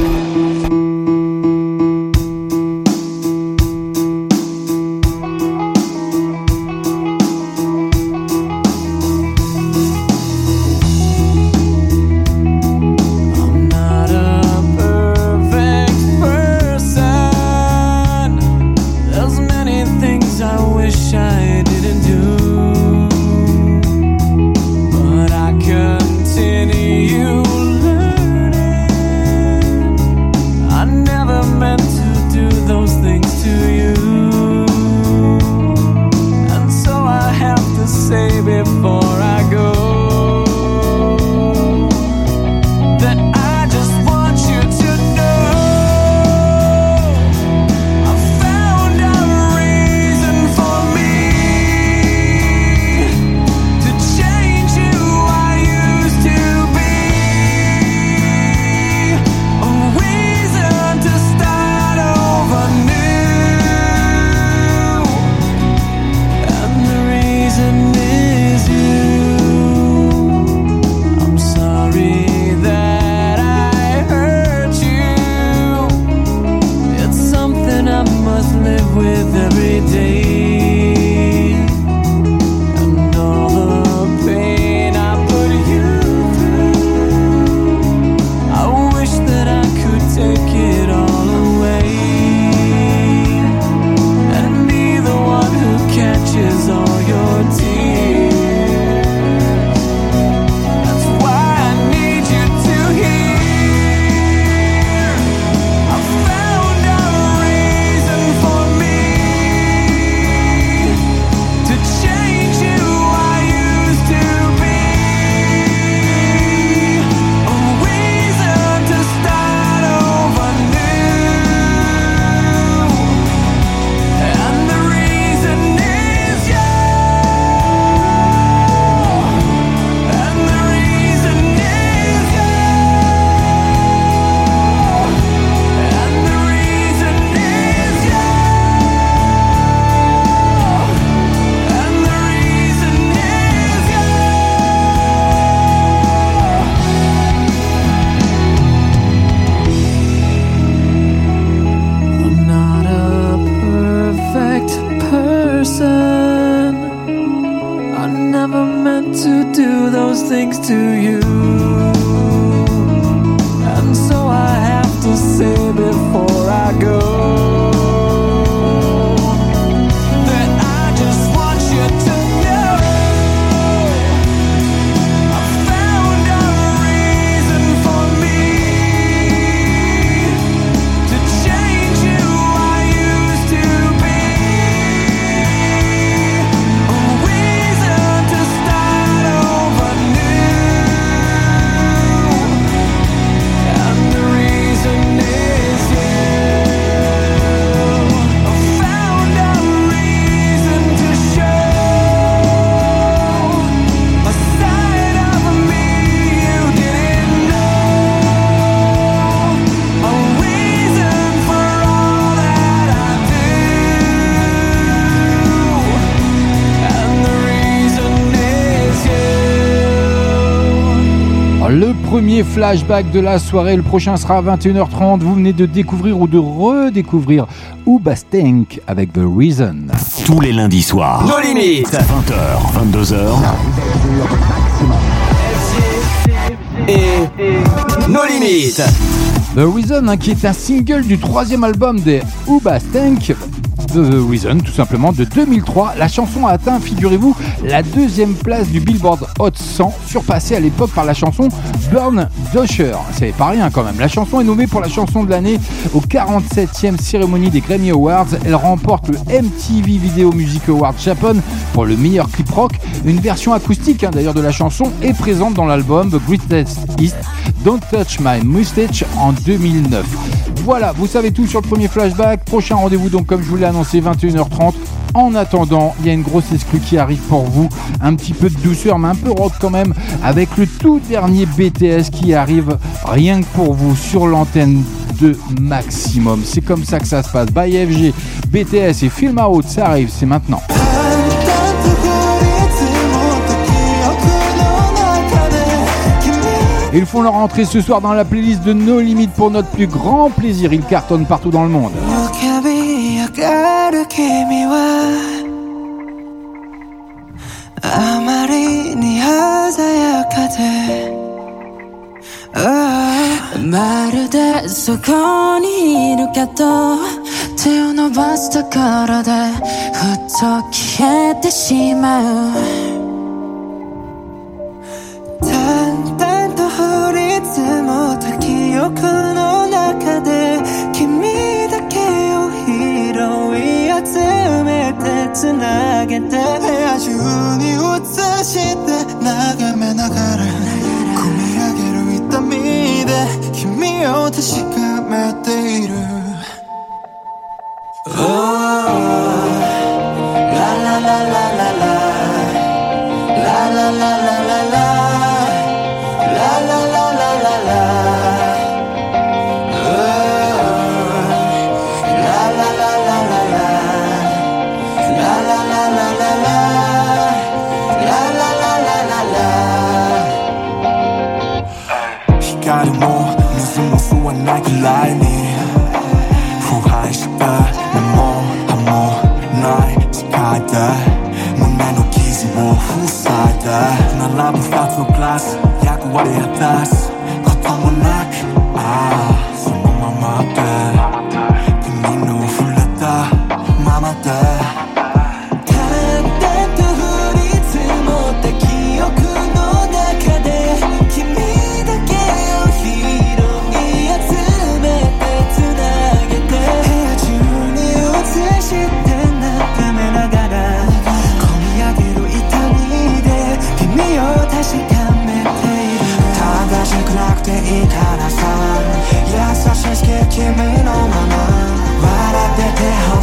[222.52, 225.20] flashback de la soirée, le prochain sera à 21h30.
[225.20, 227.46] Vous venez de découvrir ou de redécouvrir
[227.86, 229.86] Uba Stank avec The Reason.
[230.26, 231.24] Tous les lundis soirs.
[231.26, 231.88] Nos limites.
[231.88, 233.16] 20h, 22h.
[236.88, 238.82] Et nos limites.
[239.56, 243.34] The Reason, hein, qui est un single du troisième album des Uba Stank.
[243.92, 245.94] The Reason, tout simplement, de 2003.
[245.98, 250.90] La chanson a atteint, figurez-vous, la deuxième place du Billboard Hot 100, surpassée à l'époque
[250.92, 251.48] par la chanson
[251.92, 252.94] Burn Dosher.
[253.12, 253.98] C'est pas rien quand même.
[253.98, 255.60] La chanson est nommée pour la chanson de l'année
[255.94, 258.28] au 47e cérémonie des Grammy Awards.
[258.44, 261.34] Elle remporte le MTV Video Music Award Japan
[261.74, 262.72] pour le meilleur clip rock.
[263.04, 267.16] Une version acoustique hein, d'ailleurs de la chanson est présente dans l'album The Greatest East
[267.64, 270.51] Don't Touch My Mustache en 2009.
[270.64, 272.44] Voilà, vous savez tout sur le premier flashback.
[272.44, 274.74] Prochain rendez-vous donc comme je vous l'ai annoncé 21h30.
[275.14, 277.68] En attendant, il y a une grosse exclue qui arrive pour vous.
[278.00, 279.92] Un petit peu de douceur, mais un peu rock quand même,
[280.22, 284.84] avec le tout dernier BTS qui arrive rien que pour vous sur l'antenne
[285.20, 286.42] de Maximum.
[286.44, 287.48] C'est comme ça que ça se passe.
[287.50, 288.14] By FG,
[288.48, 290.62] BTS et Film Out, ça arrive, c'est maintenant.
[296.94, 299.86] Ils font leur entrée ce soir dans la playlist de No Limit pour notre plus
[299.86, 300.72] grand plaisir.
[300.72, 301.92] Ils cartonnent partout dans le monde.
[326.54, 328.46] ところでふっと消えてしまう淡々と降り積もった記
[328.78, 329.02] 憶
[329.34, 330.30] の中で
[330.92, 331.08] 君
[331.70, 331.98] だけ
[332.36, 332.72] を拾
[333.58, 334.20] い集
[334.64, 337.10] めてつなげて部屋中
[337.58, 338.04] に映
[338.44, 338.88] して
[339.22, 340.44] 眺めながら
[341.16, 342.50] 込み上げる痛み
[343.04, 343.10] で
[343.52, 344.40] 君を確
[344.74, 345.12] かめ
[345.44, 345.48] て
[345.84, 345.94] いる。
[348.04, 348.18] Oh,
[350.54, 351.84] la la la la la La.
[353.44, 354.81] La la la la la La.
[385.84, 387.08] yaku wa yatas
[387.44, 388.28] kotamunak
[388.76, 389.31] ah.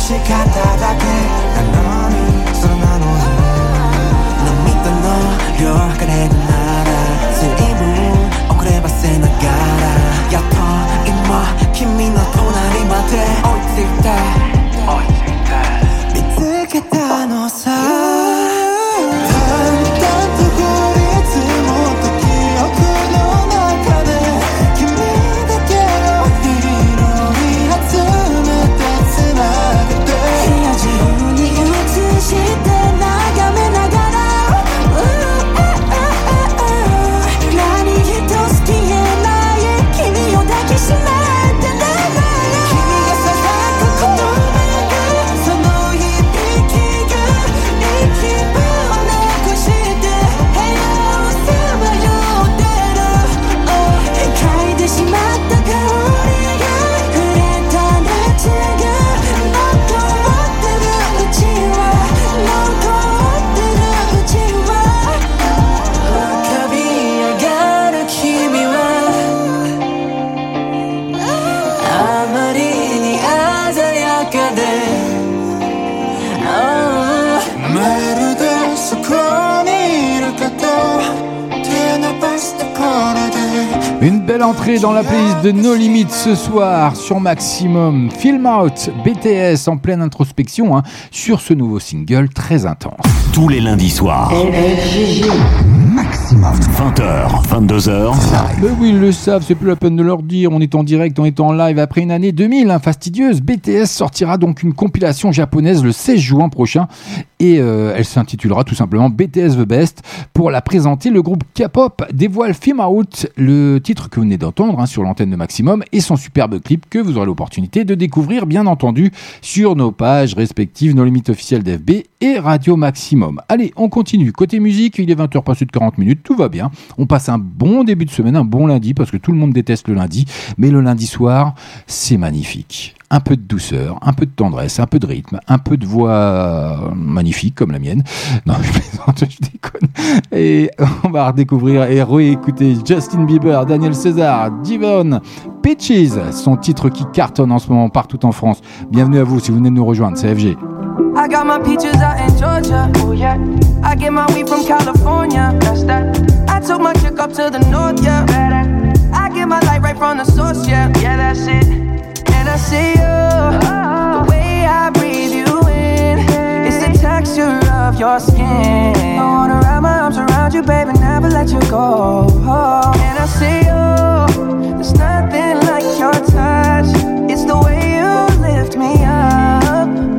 [0.10, 1.05] しかっただけ
[1.53, 2.18] なのに
[2.55, 4.10] その名の夢
[4.49, 5.05] 飲みとの
[5.62, 6.49] 夜がれの
[84.70, 88.11] entrée dans la playlist de No Limits ce soir sur Maximum.
[88.11, 92.99] Film Out, BTS en pleine introspection hein, sur ce nouveau single très intense.
[93.34, 94.32] Tous les lundis soirs.
[96.50, 96.70] Maximum.
[96.80, 98.16] 20h, 22h.
[98.62, 100.50] Mais oui, ils le savent, c'est plus la peine de leur dire.
[100.54, 101.78] On est en direct, on est en live.
[101.78, 106.47] Après une année 2000 hein, fastidieuse, BTS sortira donc une compilation japonaise le 16 juin
[106.47, 106.88] prochain.
[107.41, 110.04] Et euh, elle s'intitulera tout simplement BTS The Best.
[110.34, 114.80] Pour la présenter, le groupe K-pop dévoile Film Out, le titre que vous venez d'entendre
[114.80, 118.45] hein, sur l'antenne de Maximum, et son superbe clip que vous aurez l'opportunité de découvrir,
[118.45, 123.41] bien entendu, sur nos pages respectives, nos limites officielles d'FB et Radio Maximum.
[123.47, 124.32] Allez, on continue.
[124.32, 126.36] Côté musique, il est 20h passé de 40 minutes, tout
[126.97, 129.53] On passe un bon début de semaine, un bon lundi, parce que tout le monde
[129.53, 130.25] déteste le lundi,
[130.57, 131.55] mais le lundi soir,
[131.87, 132.95] c'est magnifique.
[133.11, 135.85] Un peu de douceur, un peu de tendresse, un peu de rythme, un peu de
[135.85, 138.03] voix magnifique comme la mienne.
[138.45, 139.89] Non, je plaisante, je déconne.
[140.31, 140.69] Et
[141.03, 145.21] on va redécouvrir et réécouter Justin Bieber, Daniel César, Divon,
[145.63, 148.61] Peaches, son titre qui cartonne en ce moment partout en France.
[148.91, 150.55] Bienvenue à vous si vous venez de nous rejoindre, c'est FG.
[151.20, 152.89] I got my peaches out in Georgia.
[153.03, 153.36] Oh yeah.
[153.84, 155.51] I get my weed from California.
[155.59, 156.15] That's that.
[156.47, 158.26] I took my chick up to the north, yeah.
[159.11, 160.88] I get my light right from the source, yeah.
[161.01, 161.67] Yeah, that's it.
[161.67, 163.17] And I see you.
[163.59, 164.28] The oh.
[164.30, 166.20] way I breathe you in.
[166.65, 168.95] It's the texture of your skin.
[169.20, 172.30] I wanna wrap my arms around you, baby, never let you go.
[172.95, 174.76] And I see you.
[174.76, 176.88] There's nothing like your touch.
[177.30, 180.18] It's the way you lift me up.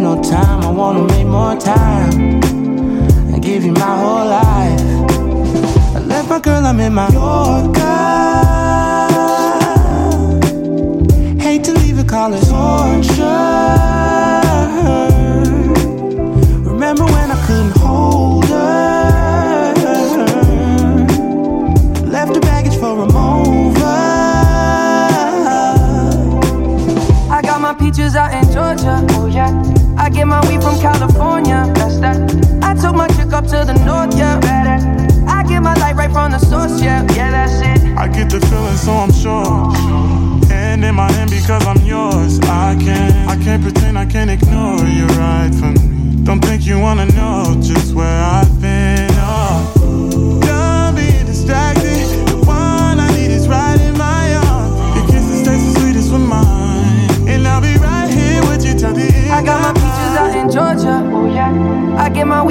[0.00, 2.40] No time, I wanna make more time
[3.32, 4.80] and give you my whole life.
[5.94, 7.82] I left my girl, I'm in my Yorker.
[11.38, 13.24] Hate to leave it, call it torture.
[16.70, 19.74] Remember when I couldn't hold her?
[22.06, 23.84] Left her baggage for a mover.
[27.30, 29.04] I got my peaches out in Georgia.
[29.10, 29.79] Oh yeah.
[29.96, 32.18] I get my weed from California, that's that.
[32.62, 34.78] I took my chick up to the north, yeah, better.
[35.28, 37.96] I get my light right from the source, yeah, yeah, that's it.
[37.96, 39.72] I get the feeling, so I'm sure.
[40.52, 42.40] And in my hand because I'm yours.
[42.40, 46.24] I can't, I can't pretend, I can't ignore you right from me.
[46.24, 47.49] Don't think you wanna know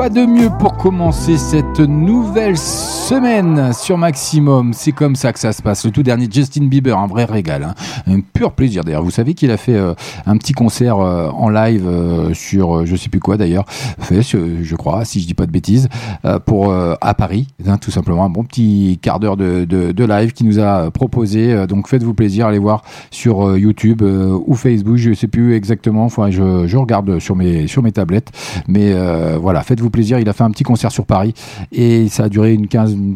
[0.00, 2.56] Quoi de mieux pour commencer cette nouvelle
[3.10, 5.84] semaine sur Maximum C'est comme ça que ça se passe.
[5.84, 7.74] Le tout dernier Justin Bieber, un vrai régal, hein.
[8.06, 9.02] un pur plaisir d'ailleurs.
[9.02, 9.94] Vous savez qu'il a fait euh,
[10.26, 14.76] un petit concert euh, en live euh, sur je sais plus quoi d'ailleurs, fait je,
[14.76, 15.88] crois, si je dis pas de bêtises,
[16.46, 20.60] pour à Paris, hein, tout simplement un bon petit quart d'heure de, live qui nous
[20.60, 21.66] a proposé.
[21.66, 26.04] Donc faites-vous plaisir, allez voir sur YouTube ou Facebook, je sais plus exactement.
[26.04, 28.30] Enfin, je, regarde sur mes sur mes tablettes,
[28.68, 28.94] mais
[29.36, 30.20] voilà, faites-vous plaisir.
[30.20, 31.34] Il a fait un petit concert sur Paris
[31.72, 32.68] et ça a duré une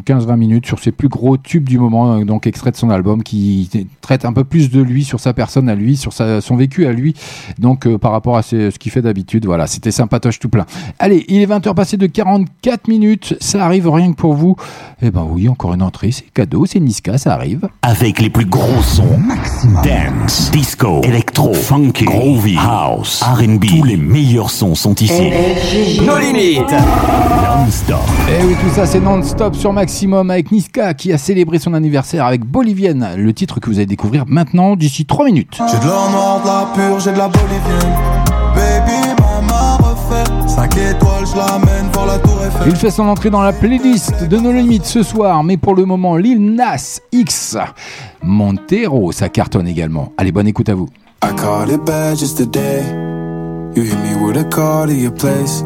[0.05, 2.89] 15 15-20 minutes sur ses plus gros tubes du moment, euh, donc extrait de son
[2.89, 3.69] album qui
[4.01, 6.85] traite un peu plus de lui, sur sa personne à lui, sur sa, son vécu
[6.85, 7.13] à lui,
[7.59, 9.45] donc euh, par rapport à ses- ce qu'il fait d'habitude.
[9.45, 10.65] Voilà, c'était sympatoche tout plein.
[10.99, 14.55] Allez, il est 20h passé de 44 minutes, ça arrive rien que pour vous.
[15.01, 17.67] Eh ben oui, encore une entrée, c'est cadeau, c'est Niska, ça arrive.
[17.81, 19.19] Avec les plus gros sons.
[19.83, 23.65] Dance, disco, électro, funky, groovy, house, R&B.
[23.65, 25.31] Tous les meilleurs sons sont ici.
[26.05, 26.71] Nos limites.
[26.71, 27.97] Non-stop.
[28.29, 31.73] Et Eh oui, tout ça c'est non-stop sur Maximum avec Niska qui a célébré son
[31.73, 35.59] anniversaire avec Bolivienne, le titre que vous allez découvrir maintenant d'ici 3 minutes.
[35.69, 37.93] J'ai de l'or noir, de la pure, j'ai de la bolivienne.
[38.55, 42.67] Baby, maman refait 5 étoiles, je l'amène pour la tour Eiffel.
[42.67, 45.83] Il fait son entrée dans la playlist de nos limites ce soir, mais pour le
[45.83, 47.57] moment, Lil Nas X
[48.23, 50.13] Montero, ça cartonne également.
[50.17, 50.87] Allez, bonne écoute à vous.
[51.21, 52.81] I caught it bad just today.
[53.75, 55.65] You hit me with a call to your place.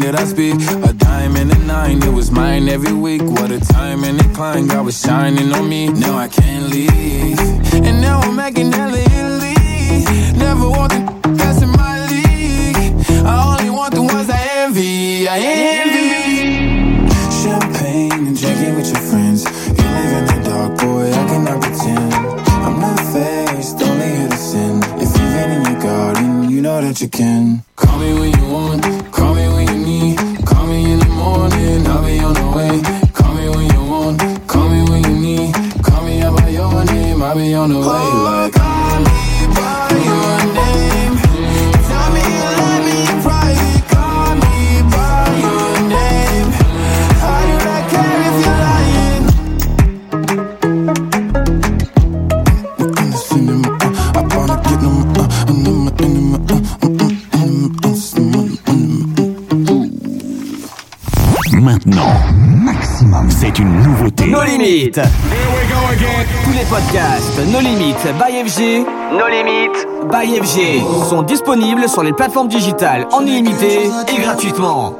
[0.00, 0.54] That I speak.
[0.88, 3.22] A dime and a nine, it was mine every week.
[3.22, 5.88] What a time and climb, God was shining on me.
[5.88, 7.38] Now I can't leave.
[7.74, 9.54] And now I'm making hella Italy.
[10.38, 12.76] Never want the best in my league.
[13.26, 15.28] I only want the ones I envy.
[15.28, 17.08] I envy.
[17.42, 19.44] Champagne and drinking with your friends.
[19.76, 22.14] You live in the dark, boy, I cannot pretend.
[22.66, 24.80] I'm not faced, only to sin.
[25.04, 27.64] If you've in your garden, you know that you can.
[68.52, 68.84] FG.
[69.12, 74.94] Nos limites by FG sont disponibles sur les plateformes digitales en illimité et gratuitement.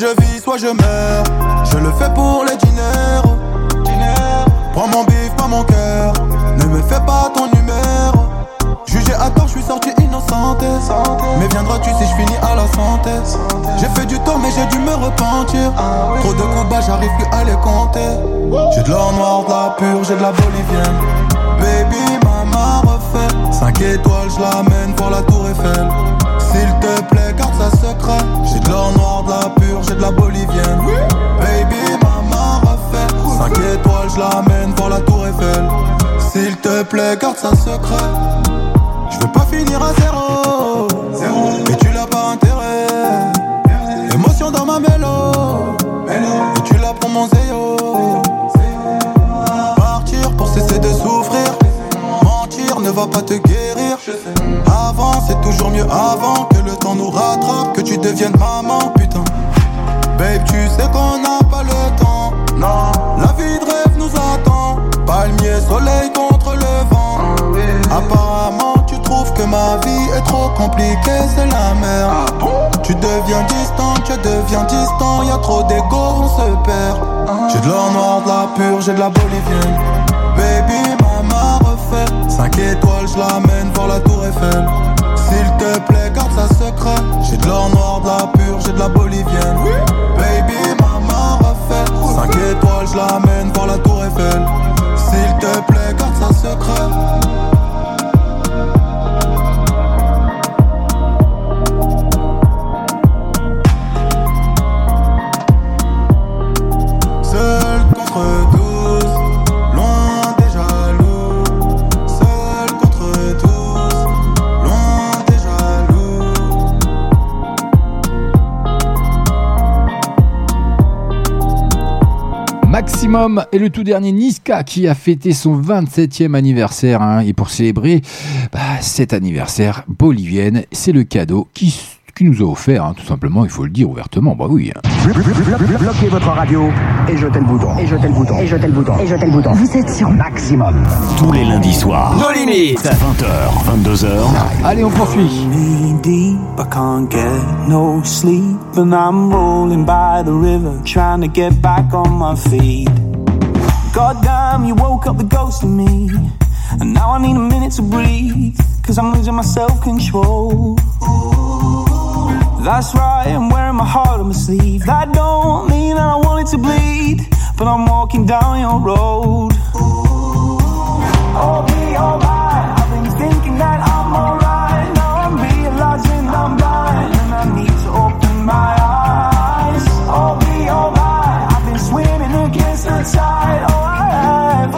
[0.00, 1.24] Je vis, soit je meurs.
[1.70, 3.20] Je le fais pour les diners.
[4.72, 6.12] Prends mon bif, pas mon cœur.
[6.56, 8.24] Ne me fais pas ton numéro.
[8.86, 10.64] Jugé à tort, je suis sorti innocente.
[11.38, 13.10] Mais viendras-tu si je finis à la santé?
[13.78, 15.72] J'ai fait du tort, mais j'ai dû me repentir.
[16.20, 18.10] Trop de combats, j'arrive plus à les compter.
[18.74, 20.98] J'ai de l'or noir, de la pure, j'ai de la bolivienne.
[21.60, 23.52] Baby, maman refait.
[23.52, 25.88] 5 étoiles, je l'amène pour la tour Eiffel.
[26.38, 27.29] S'il te plaît,
[28.44, 30.80] J'ai de l'or noir, de la pure, j'ai de la bolivienne.
[31.40, 33.06] Baby, maman refait.
[33.38, 35.68] 5 étoiles, je l'amène pour la tour Eiffel.
[36.18, 38.08] S'il te plaît, garde ça secret.
[39.10, 40.88] Je veux pas finir à zéro.
[41.70, 42.86] Et tu l'as pas intérêt.
[44.14, 45.76] Émotion dans ma mélo.
[46.08, 47.76] Et tu l'as pour mon zéyo.
[49.76, 51.58] Partir pour cesser de souffrir.
[52.22, 53.98] Mentir ne va pas te guérir.
[54.90, 57.74] Avant, c'est toujours mieux avant que le temps nous rattrape.
[57.74, 59.22] Que tu deviennes maman, putain.
[60.18, 62.32] Babe, tu sais qu'on n'a pas le temps.
[62.56, 64.78] Non, la vie de rêve nous attend.
[65.06, 67.18] Palmier, soleil contre le vent.
[67.88, 72.10] Apparemment, tu trouves que ma vie est trop compliquée, c'est la merde.
[72.82, 75.22] Tu deviens distant, tu deviens distant.
[75.22, 76.98] Y a trop d'ego, on se perd.
[77.52, 79.78] J'ai de l'or noir, de la pure, j'ai de la bolivienne.
[80.36, 81.49] Baby, maman.
[82.40, 84.66] 5 étoiles, je l'amène voir la tour Eiffel.
[85.14, 87.02] S'il te plaît, garde ça secret.
[87.28, 89.58] J'ai de l'or noir, de la pure, j'ai de la bolivienne.
[90.16, 91.84] Baby, maman refait.
[92.14, 94.42] 5 étoiles, je l'amène voir la tour Eiffel.
[94.96, 97.59] S'il te plaît, garde ça secret.
[123.00, 127.00] Maximum et le tout dernier Niska qui a fêté son 27e anniversaire.
[127.00, 127.20] hein.
[127.20, 128.02] et pour célébrer
[128.52, 131.80] bah, cet anniversaire bolivienne, c'est le cadeau qui,
[132.12, 134.34] qui nous a offert, hein, tout simplement, il faut le dire ouvertement.
[134.36, 134.72] Bah oui.
[134.74, 134.80] hein.
[135.78, 136.68] Bloquez votre radio
[137.08, 137.68] et jetez le bouton.
[137.78, 138.38] Et jetez le bouton.
[138.38, 138.92] Et jetez le bouton.
[139.00, 139.52] Et jetez le bouton.
[139.52, 140.74] Vous êtes sur maximum.
[141.18, 142.14] Tous les lundis soirs.
[142.16, 142.78] Nos limites.
[142.84, 144.06] 20h, 22h.
[144.64, 145.28] Allez, on poursuit.
[145.50, 151.28] knee deep, I can't get no sleep, and I'm rolling by the river, trying to
[151.28, 152.88] get back on my feet.
[153.92, 156.10] Goddamn, you woke up the ghost in me,
[156.80, 160.76] and now I need a minute to breathe, cause I'm losing my self control.
[162.62, 164.84] That's right, I'm wearing my heart on my sleeve.
[164.84, 169.52] That don't mean that I want it to bleed, but I'm walking down your road.
[171.42, 172.78] Oh, be alright.
[172.78, 174.94] I've been thinking that I'm alright.
[174.94, 179.84] Now I'm realizing I'm blind and I need to open my eyes.
[180.16, 181.52] Oh, be alright.
[181.52, 183.62] I've been swimming against the tide.
[183.70, 184.72] Oh, I have.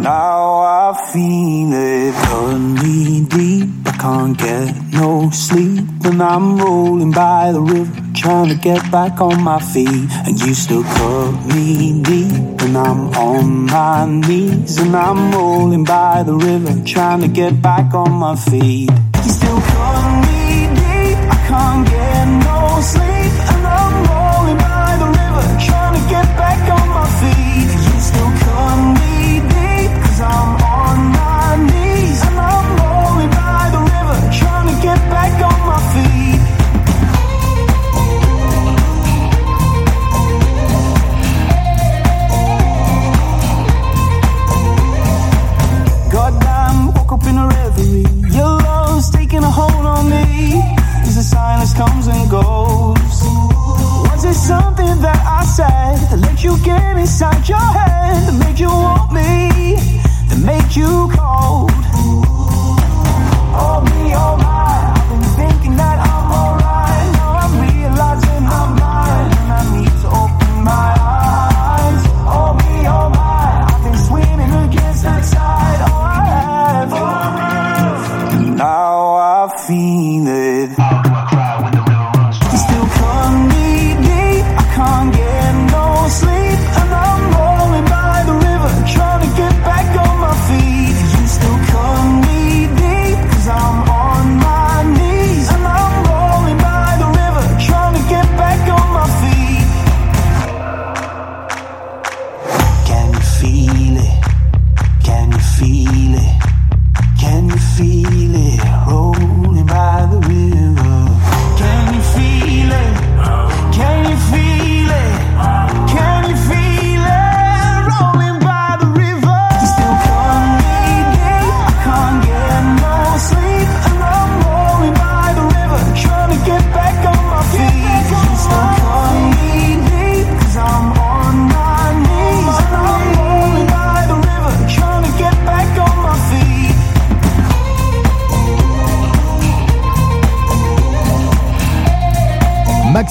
[0.00, 3.68] Now I feel it cut me deep.
[3.86, 5.73] I can't get no sleep,
[6.04, 10.10] and I'm rolling by the river, trying to get back on my feet.
[10.26, 12.32] And you still cut me deep,
[12.62, 17.94] and I'm on my knees, and I'm rolling by the river, trying to get back
[17.94, 18.90] on my feet.
[19.24, 21.93] You still cut me deep, I can't
[51.14, 52.98] the silence comes and goes.
[54.08, 58.26] Was it something that I said that let you get inside your head?
[58.26, 59.76] That made you want me?
[60.28, 61.70] That made you cold?
[63.56, 64.63] Oh, me, oh, my.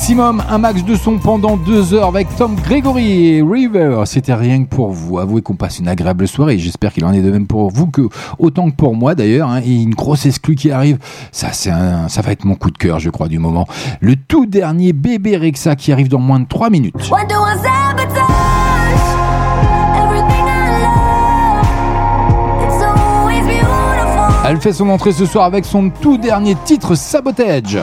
[0.04, 4.04] maximum, un max de son pendant deux heures avec Tom Gregory et River.
[4.06, 5.18] C'était rien que pour vous.
[5.18, 6.58] Avouez qu'on passe une agréable soirée.
[6.58, 9.47] J'espère qu'il en est de même pour vous que autant que pour moi d'ailleurs.
[9.47, 9.62] Hein.
[9.64, 10.97] Et une grosse exclue qui arrive.
[11.32, 13.66] Ça, ça va être mon coup de cœur, je crois, du moment.
[14.01, 16.95] Le tout dernier bébé Rexa qui arrive dans moins de trois minutes.
[24.45, 27.80] Elle fait son entrée ce soir avec son tout dernier titre Sabotage.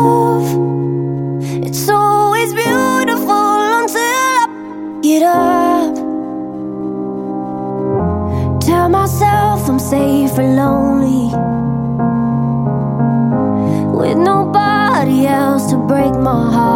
[0.00, 0.48] love.
[1.66, 4.00] It's always beautiful until
[4.42, 5.94] I get up.
[8.60, 11.26] Tell myself I'm safe and lonely.
[13.98, 16.69] With nobody else to break my heart.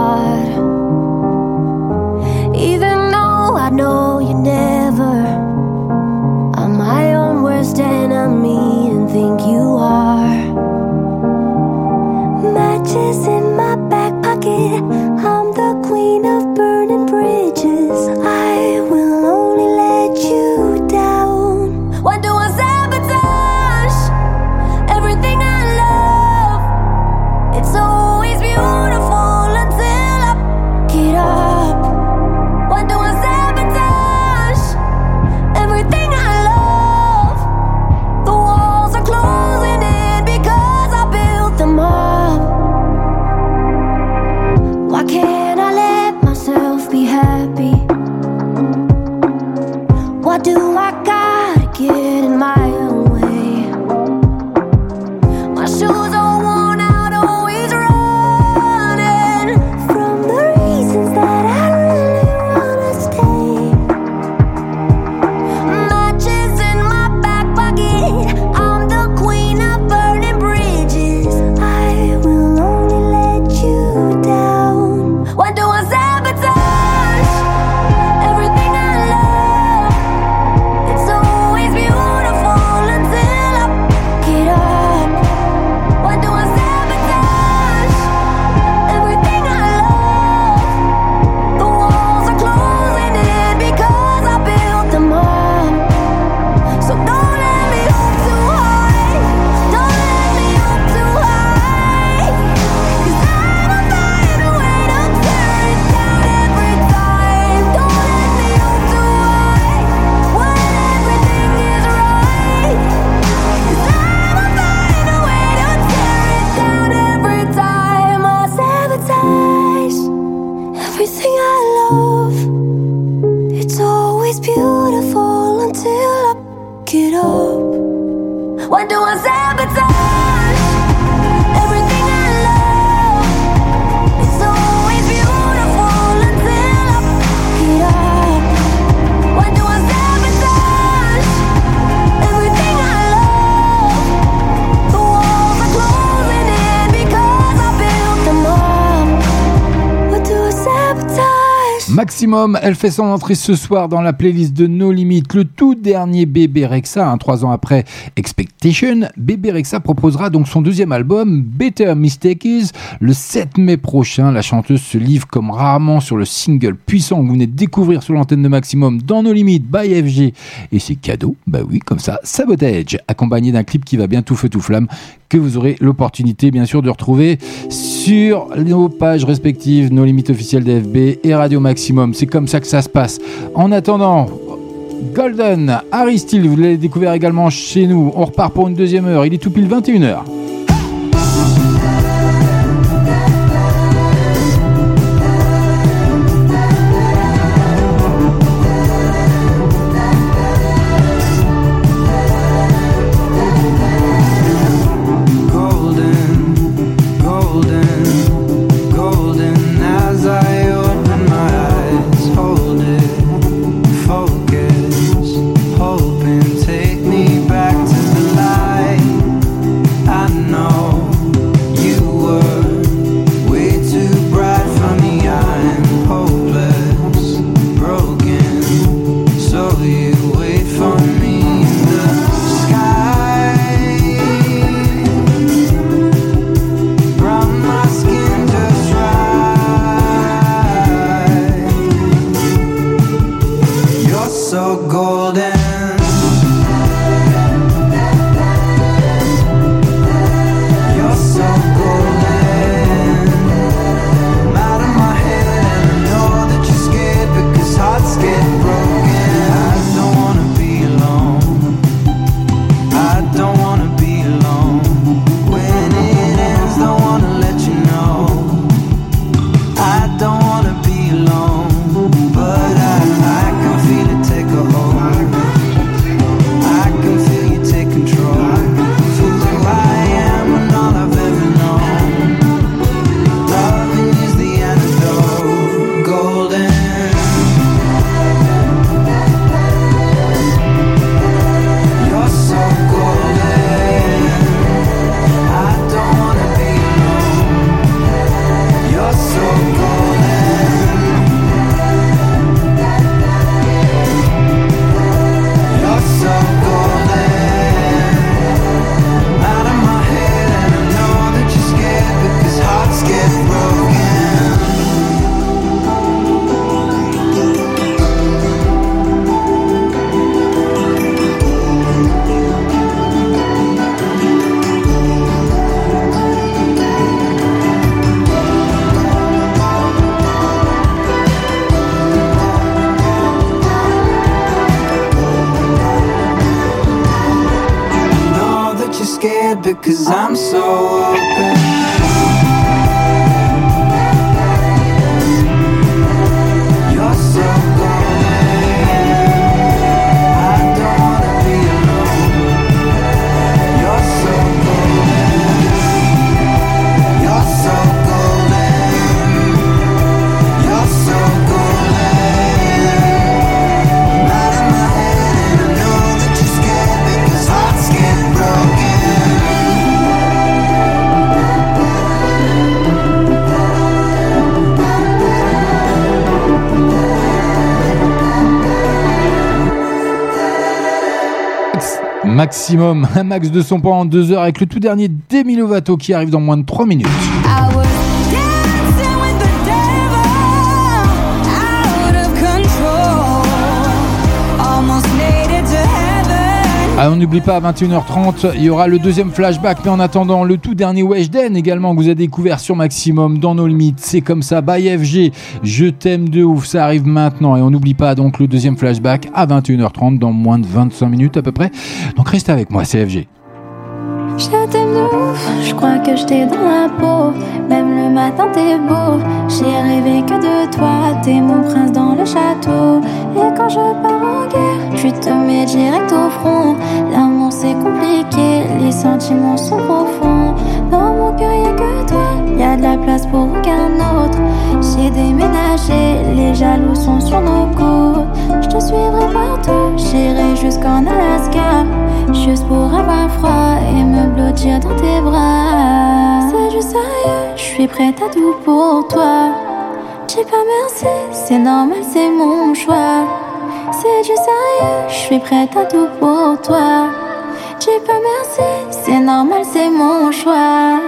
[152.63, 156.27] Elle fait son entrée ce soir dans la playlist de No Limit, le tout dernier
[156.27, 157.85] bébé Rexa, hein, trois ans après
[158.65, 159.09] Expectation.
[159.17, 164.33] Bébé Rexa proposera donc son deuxième album, Better Mistakes, le 7 mai prochain.
[164.33, 168.03] La chanteuse se livre comme rarement sur le single puissant que vous venez de découvrir
[168.03, 170.33] sur l'antenne de Maximum dans No Limit by FG.
[170.73, 174.37] Et c'est cadeau, bah oui, comme ça, Sabotage, accompagné d'un clip qui va bien tout
[174.37, 174.89] feu tout flamme,
[175.29, 177.39] que vous aurez l'opportunité bien sûr de retrouver
[177.69, 182.15] sur nos pages respectives, nos limites officielles d'FB et Radio Maximum.
[182.15, 183.19] C'est comme ça que ça se passe.
[183.55, 184.27] En attendant,
[185.15, 188.13] Golden, Harry Steele, vous l'avez découvert également chez nous.
[188.15, 189.27] On repart pour une deuxième heure.
[189.27, 190.19] Il est tout pile 21h.
[382.45, 386.13] Maximum, un max de son pendant deux heures avec le tout dernier Demi Lovato qui
[386.13, 387.09] arrive dans moins de 3 minutes.
[396.97, 399.79] Ah, on n'oublie pas, à 21h30, il y aura le deuxième flashback.
[399.85, 403.57] Mais en attendant, le tout dernier Weshden également que vous avez découvert sur Maximum dans
[403.57, 403.99] nos limites.
[403.99, 405.33] C'est comme ça, by FG.
[405.65, 407.57] Je t'aime de ouf, ça arrive maintenant.
[407.57, 411.37] Et on n'oublie pas donc le deuxième flashback à 21h30 dans moins de 25 minutes
[411.37, 411.73] à peu près.
[412.35, 413.29] Donc restez avec moi, c'est FG.
[414.39, 417.33] Je t'aime de je crois que j'étais dans la peau.
[417.69, 419.23] Même le matin, t'es beau.
[419.49, 423.01] J'ai rêvé que de toi, t'es mon prince dans le château.
[423.37, 424.25] Et quand je pars
[425.47, 426.77] mets direct au front.
[427.13, 430.55] L'amour c'est compliqué, les sentiments sont profonds.
[430.91, 432.27] Dans mon cœur y'a que toi,
[432.59, 434.39] y a de la place pour aucun autre.
[434.83, 436.03] J'ai déménagé,
[436.35, 438.27] les jaloux sont sur nos côtes.
[438.63, 440.24] Je te suivrai partout, Alaska.
[442.45, 446.41] Juste pour avoir froid et me blottir dans tes bras.
[446.51, 449.49] C'est du sérieux, je suis prête à tout pour toi.
[450.29, 453.25] Dis pas merci, c'est normal, c'est mon choix.
[453.93, 457.07] C'est du sérieux, je suis prête à tout pour toi.
[457.81, 461.01] Dis pas merci, c'est normal, c'est mon choix.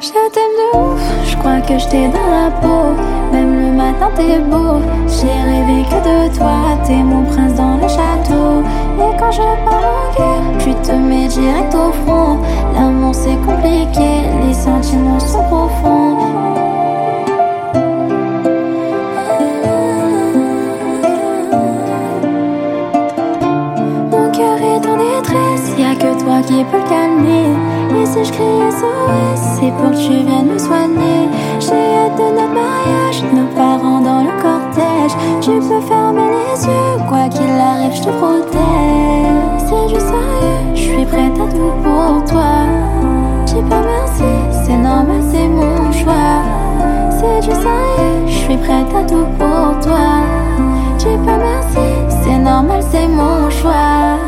[0.00, 2.96] Je t'aime de ouf, je crois que je t'ai dans la peau.
[3.32, 4.80] Même le matin, t'es beau.
[5.06, 8.64] J'ai rêvé que de toi, t'es mon prince dans le château.
[8.98, 12.38] Et quand je pars en guerre, tu te mets direct au front.
[12.74, 16.16] L'amour c'est compliqué, les sentiments sont profonds.
[24.10, 27.56] Mon cœur est en détresse, y a que toi qui peux le calmer.
[28.00, 31.28] Et si je crie SOS, c'est pour que tu viennes me soigner.
[31.72, 35.14] J'ai de notre mariage, nos parents dans le cortège.
[35.40, 39.40] Tu peux fermer les yeux, quoi qu'il arrive, je te protège.
[39.58, 42.52] C'est du sérieux, je suis prête à tout pour toi.
[43.46, 44.30] Dis pas merci,
[44.66, 46.42] c'est normal, c'est mon choix.
[47.10, 50.06] C'est du sérieux, je suis prête à tout pour toi.
[50.98, 51.88] Dis pas merci,
[52.22, 54.21] c'est normal, c'est mon choix.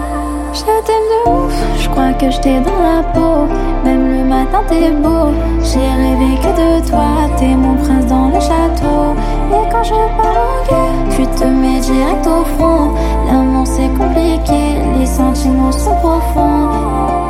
[0.55, 3.49] Je t'aime de ouf, je crois que je t'ai dans la peau.
[3.85, 5.33] Même le matin, t'es beau.
[5.61, 9.17] J'ai rêvé que de toi, t'es mon prince dans le château.
[9.51, 9.95] Et quand je
[10.69, 12.95] guerre, tu te mets direct au front.
[13.27, 17.24] L'amour c'est compliqué, les sentiments sont profonds.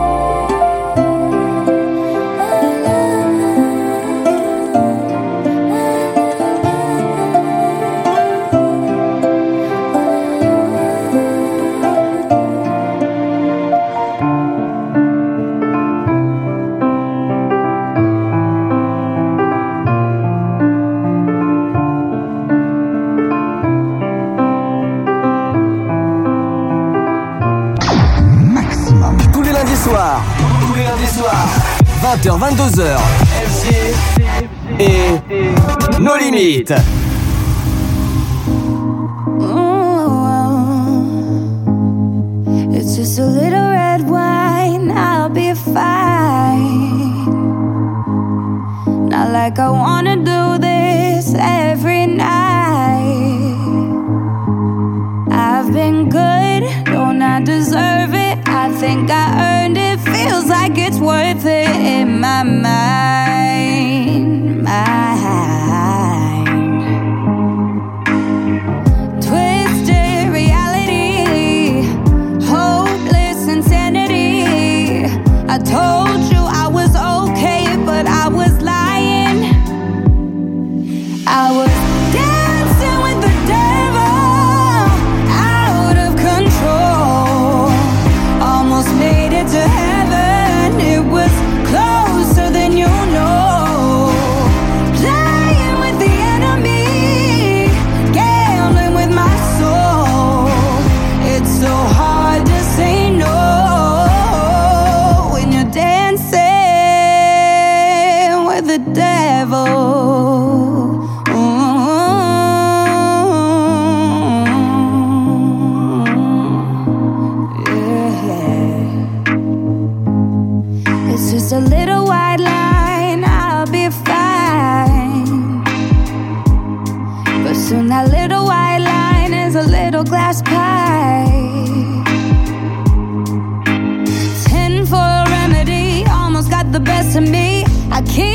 [137.96, 138.33] I keep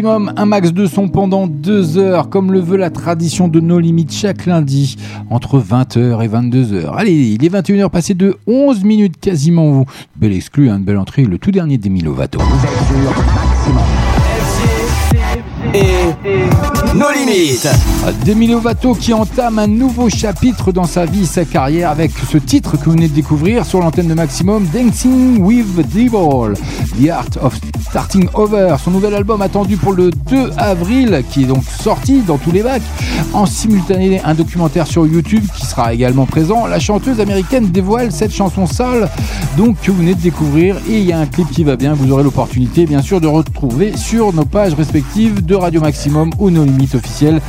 [0.00, 3.78] Maximum, un max de son pendant deux heures, comme le veut la tradition de nos
[3.78, 4.96] limites chaque lundi,
[5.28, 6.94] entre 20h et 22h.
[6.96, 9.70] Allez, il est 21h passé de 11 minutes quasiment.
[9.70, 9.84] Vous.
[10.16, 12.40] Belle exclu, hein, belle entrée, le tout dernier d'Emi Lovato.
[15.74, 15.84] Et.
[18.26, 22.38] Demi Lovato qui entame un nouveau chapitre dans sa vie et sa carrière avec ce
[22.38, 26.54] titre que vous venez de découvrir sur l'antenne de Maximum, Dancing with the Devil,
[27.00, 27.60] The Art of
[27.90, 32.38] Starting Over, son nouvel album attendu pour le 2 avril qui est donc sorti dans
[32.38, 32.84] tous les bacs.
[33.32, 36.68] En simultané, un documentaire sur YouTube qui sera également présent.
[36.68, 39.08] La chanteuse américaine dévoile cette chanson sale
[39.56, 41.94] donc que vous venez de découvrir et il y a un clip qui va bien,
[41.94, 46.50] vous aurez l'opportunité bien sûr de retrouver sur nos pages respectives de Radio Maximum ou
[46.50, 47.40] nos limites officielles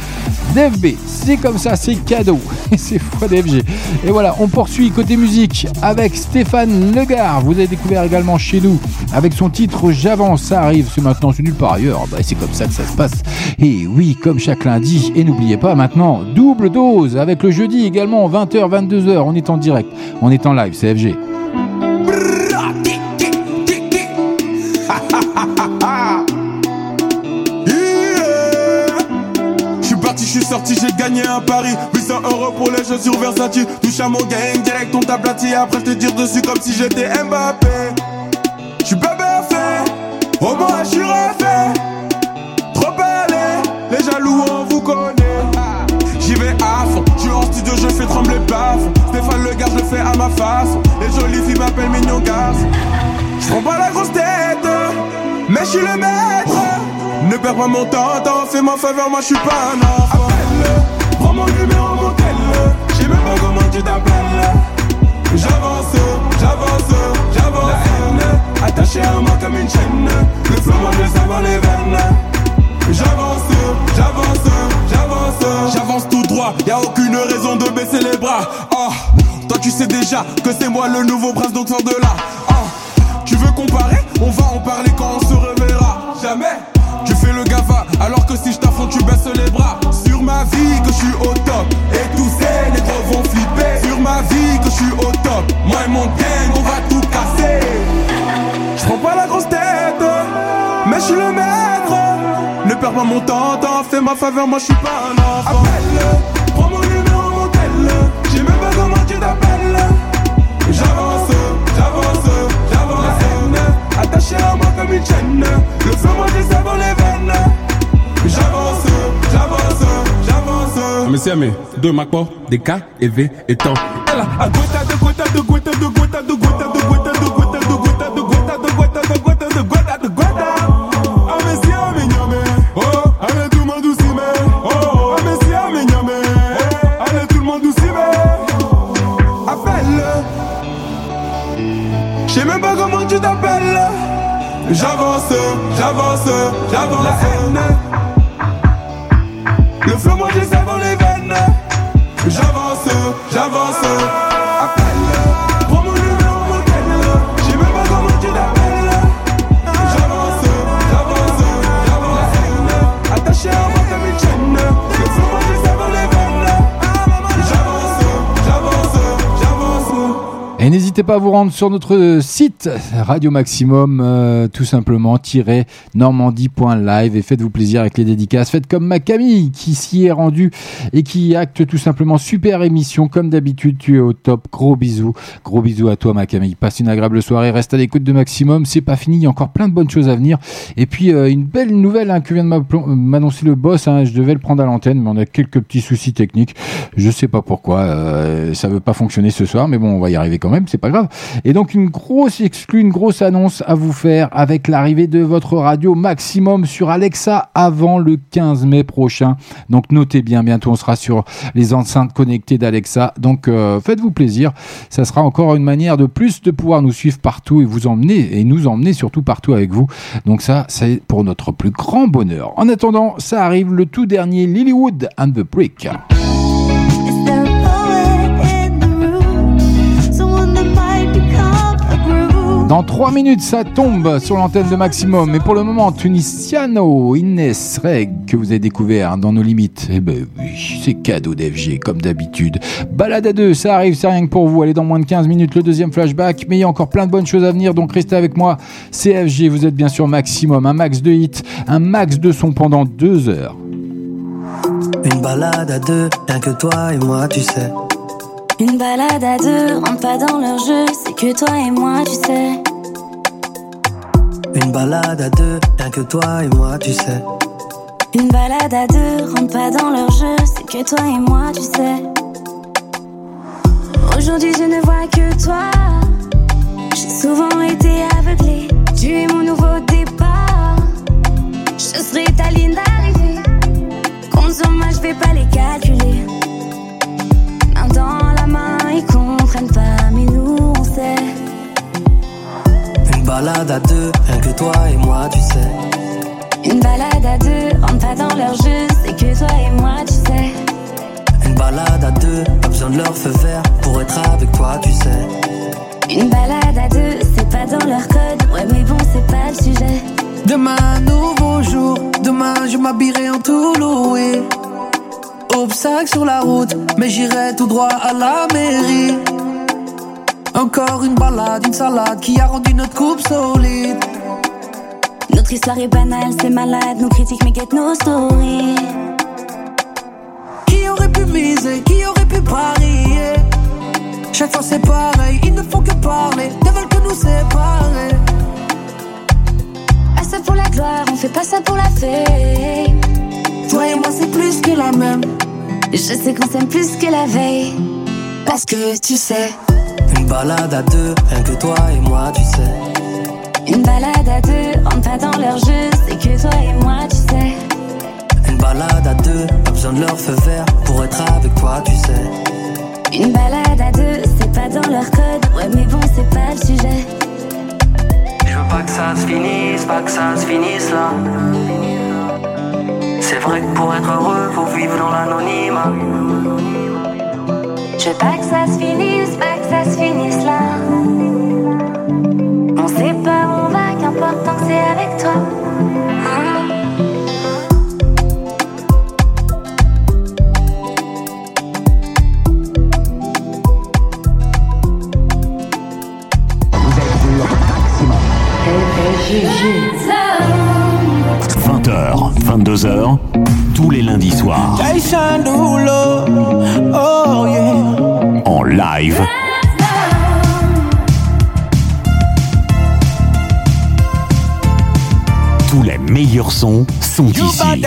[0.55, 0.95] d'FB.
[1.05, 2.39] C'est comme ça, c'est cadeau
[2.77, 3.63] c'est fois d'FG.
[4.05, 7.41] Et voilà, on poursuit côté musique avec Stéphane Legard.
[7.41, 8.79] Vous avez découvert également chez nous
[9.13, 12.05] avec son titre J'avance, ça arrive, c'est maintenant, c'est nulle part ailleurs.
[12.09, 13.23] Bah, c'est comme ça que ça se passe.
[13.59, 15.11] Et oui, comme chaque lundi.
[15.15, 19.23] Et n'oubliez pas maintenant, double dose avec le jeudi également 20h, 22h.
[19.25, 19.91] On est en direct,
[20.21, 21.15] on est en live, c'est FG.
[29.81, 31.69] Je suis parti, je suis sorti, j'ai gagné un pari
[32.21, 35.53] 800 euros pour les chaussures Versace Touche à mon gang, direct on t'aplatit.
[35.53, 37.67] Après je te tire dessus comme si j'étais Mbappé.
[38.79, 39.91] Je suis bébé fait,
[40.39, 41.73] au moins je suis refait.
[42.73, 43.37] Trop belle,
[43.91, 45.21] les jaloux on vous connaît.
[46.19, 48.93] J'y vais à fond, je suis en studio, je fais trembler le plafond.
[49.09, 50.81] Stéphane le gars, je le fais à ma façon.
[51.01, 52.67] Les jolies filles m'appellent mignon garçon.
[53.39, 54.67] Je prends pas la grosse tête,
[55.49, 56.57] mais je suis le maître.
[57.29, 60.27] Ne perds pas mon temps, temps, fais ma faveur, moi je suis pas un enfant.
[60.27, 60.90] Appelle-le,
[61.41, 64.51] mon numéro, mon tel même pas comment tu t'appelles.
[65.35, 65.95] J'avance,
[66.39, 66.91] j'avance,
[67.33, 67.71] j'avance.
[67.71, 70.09] La haine, attachée à moi comme une chaîne.
[70.49, 71.97] Le flow, moi je savant les veines.
[72.91, 73.41] J'avance,
[73.95, 74.37] j'avance,
[74.91, 75.73] j'avance.
[75.73, 78.41] J'avance tout droit, y a aucune raison de baisser les bras.
[78.71, 78.91] Oh,
[79.47, 82.15] toi tu sais déjà que c'est moi le nouveau prince donc sors de là.
[82.49, 82.53] Oh,
[83.25, 85.97] tu veux comparer On va en parler quand on se reverra.
[86.21, 86.59] Jamais.
[87.05, 89.79] Tu fais le gava alors que si je t'affronte tu baisses les bras
[90.21, 91.65] Sur ma vie que je suis au top.
[91.93, 93.87] Et tous ces négros vont flipper.
[93.87, 95.51] Sur ma vie que je suis au top.
[95.65, 97.59] Moi et mon gang on va tout casser.
[98.77, 100.05] Je prends pas la grosse tête
[100.85, 101.95] Mais je suis le maître.
[102.67, 105.63] Ne perds pas mon temps, temps Fais ma faveur, moi je suis pas un enfant.
[105.63, 107.89] Appelle-le, prends mon numéro, mon tel
[108.25, 109.77] Je sais même pas comment tu t'appelles.
[110.69, 111.31] J'avance,
[111.75, 112.29] j'avance,
[112.71, 113.99] j'avance.
[113.99, 115.45] Attachée à moi comme une chaîne.
[115.83, 117.60] Le feu, moi sais dans les veines
[121.11, 123.73] j'avance Messi Amé, deux Macpo, des K, et V et temps.
[124.11, 127.59] Ela, a gota de gota de gota de gota de gota de gota de gota
[127.59, 130.47] de gota de gota de gota de gota de gota de gota
[131.29, 132.41] Ah ah nyame
[132.75, 132.81] Oh,
[133.21, 134.33] allez tout le monde aussi mais
[134.63, 134.69] Oh,
[135.17, 136.17] ah mais si ah mais nyame
[136.99, 140.11] Allez tout le monde aussi mais Appelle-le
[142.27, 143.81] Je sais même pas comment tu t'appelles
[144.71, 145.33] J'avance,
[145.77, 146.29] j'avance,
[146.71, 147.40] j'avance La haine
[171.03, 175.17] pas vous rendre sur notre site Radio Maximum, euh, tout simplement,
[175.95, 178.49] normandie.live et faites-vous plaisir avec les dédicaces.
[178.49, 180.51] Faites comme ma Camille qui s'y est rendue
[180.93, 183.07] et qui acte tout simplement super émission.
[183.07, 184.47] Comme d'habitude, tu es au top.
[184.51, 185.13] Gros bisous.
[185.43, 186.55] Gros bisous à toi, ma Camille.
[186.55, 187.51] Passe une agréable soirée.
[187.51, 188.65] Reste à l'écoute de Maximum.
[188.65, 189.17] C'est pas fini.
[189.17, 190.37] Il y a encore plein de bonnes choses à venir.
[190.77, 192.49] Et puis, euh, une belle nouvelle hein, que vient de
[192.95, 193.87] m'annoncer le boss.
[193.87, 194.03] hein.
[194.05, 196.55] Je devais le prendre à l'antenne, mais on a quelques petits soucis techniques.
[196.95, 197.79] Je sais pas pourquoi.
[197.79, 200.65] euh, ça veut pas fonctionner ce soir, mais bon, on va y arriver quand même.
[200.67, 200.89] C'est pas
[201.43, 205.57] Et donc, une grosse exclue, une grosse annonce à vous faire avec l'arrivée de votre
[205.57, 209.37] radio maximum sur Alexa avant le 15 mai prochain.
[209.69, 211.23] Donc, notez bien, bientôt on sera sur
[211.55, 213.13] les enceintes connectées d'Alexa.
[213.19, 214.51] Donc, euh, faites-vous plaisir.
[214.89, 218.39] Ça sera encore une manière de plus de pouvoir nous suivre partout et vous emmener
[218.39, 219.87] et nous emmener surtout partout avec vous.
[220.25, 222.53] Donc, ça, c'est pour notre plus grand bonheur.
[222.57, 225.87] En attendant, ça arrive le tout dernier Lilywood and the Brick.
[232.71, 235.29] Dans 3 minutes, ça tombe sur l'antenne de Maximum.
[235.29, 239.89] Mais pour le moment, Tunisiano, Inès Reg, que vous avez découvert dans nos limites.
[239.91, 242.59] Eh ben oui, c'est cadeau d'FG, comme d'habitude.
[242.89, 244.61] Balade à deux, ça arrive, c'est rien que pour vous.
[244.61, 246.45] Allez, dans moins de 15 minutes, le deuxième flashback.
[246.47, 248.55] Mais il y a encore plein de bonnes choses à venir, donc restez avec moi.
[248.89, 250.65] C'est FG, vous êtes bien sûr Maximum.
[250.65, 253.57] Un max de hits, un max de son pendant 2 heures.
[255.03, 257.69] Une balade à deux, rien que toi et moi, tu sais.
[258.61, 262.11] Une balade à deux, rentre pas dans leur jeu, c'est que toi et moi, tu
[262.11, 262.61] sais.
[264.53, 267.23] Une balade à deux, rien que toi et moi, tu sais.
[268.13, 271.63] Une balade à deux, rentre pas dans leur jeu, c'est que toi et moi, tu
[271.63, 272.03] sais.
[274.15, 275.71] Aujourd'hui, je ne vois que toi.
[276.93, 278.67] J'ai souvent été aveuglée.
[278.95, 280.75] Tu es mon nouveau départ.
[281.79, 283.41] Je serai ta ligne d'arrivée.
[284.31, 286.30] Compte sur moi, je vais pas les calculer.
[293.43, 296.69] Balade à deux, rien que toi et moi, tu sais.
[296.69, 300.13] Une balade à deux, rentre pas dans leur jeu, c'est que toi et moi, tu
[300.13, 301.47] sais.
[301.47, 304.91] Une balade à deux, pas besoin de leur feu vert pour être avec toi, tu
[304.91, 305.27] sais.
[306.11, 309.55] Une balade à deux, c'est pas dans leur code, ouais, mais bon, c'est pas le
[309.55, 310.03] sujet.
[310.45, 311.97] Demain, nouveau jour.
[312.21, 314.43] Demain, je m'habillerai en tout loué.
[315.57, 319.15] Obstacle sur la route, mais j'irai tout droit à la mairie.
[320.53, 323.97] Encore une balade, une salade qui a rendu notre coupe solide.
[325.33, 328.75] Notre histoire est banale, c'est malade, nos critiques mais get nos stories.
[330.67, 333.33] Qui aurait pu miser, qui aurait pu parier?
[334.33, 338.15] Chaque fois c'est pareil, ils ne font que parler, ne veulent que nous séparer.
[340.17, 342.99] Ah, ça pour la gloire, on fait pas ça pour la fame.
[343.69, 345.21] Toi et moi c'est plus que la même.
[345.93, 347.73] Je sais qu'on s'aime plus que la veille.
[348.45, 349.51] Parce que tu sais,
[350.17, 352.71] Une balade à deux, rien que toi et moi, tu sais.
[353.67, 357.17] une balade à deux, rentre pas dans leur jeu, c'est que toi et moi, tu
[357.17, 358.49] sais.
[358.49, 361.93] Une balade à deux, pas besoin de leur feu vert pour être avec toi, tu
[361.95, 363.17] sais.
[363.17, 366.57] Une balade à deux, c'est pas dans leur code, ouais, mais bon, c'est pas le
[366.57, 367.05] sujet.
[368.45, 371.11] Je veux pas que ça se finisse, pas que ça se finisse là.
[373.21, 375.91] C'est vrai que pour être heureux, faut vivre dans l'anonymat.
[378.03, 380.61] Je veux pas que ça se finisse, pas que ça se finisse là.
[382.75, 385.33] On sait pas où on va, qu'importe tant que c'est avec toi.
[385.35, 386.50] Hein?
[402.51, 403.17] 22h,
[403.73, 404.77] tous les lundis soirs,
[406.93, 407.47] oh
[408.45, 409.21] en live.
[415.69, 417.85] Tous les meilleurs sons sont ici.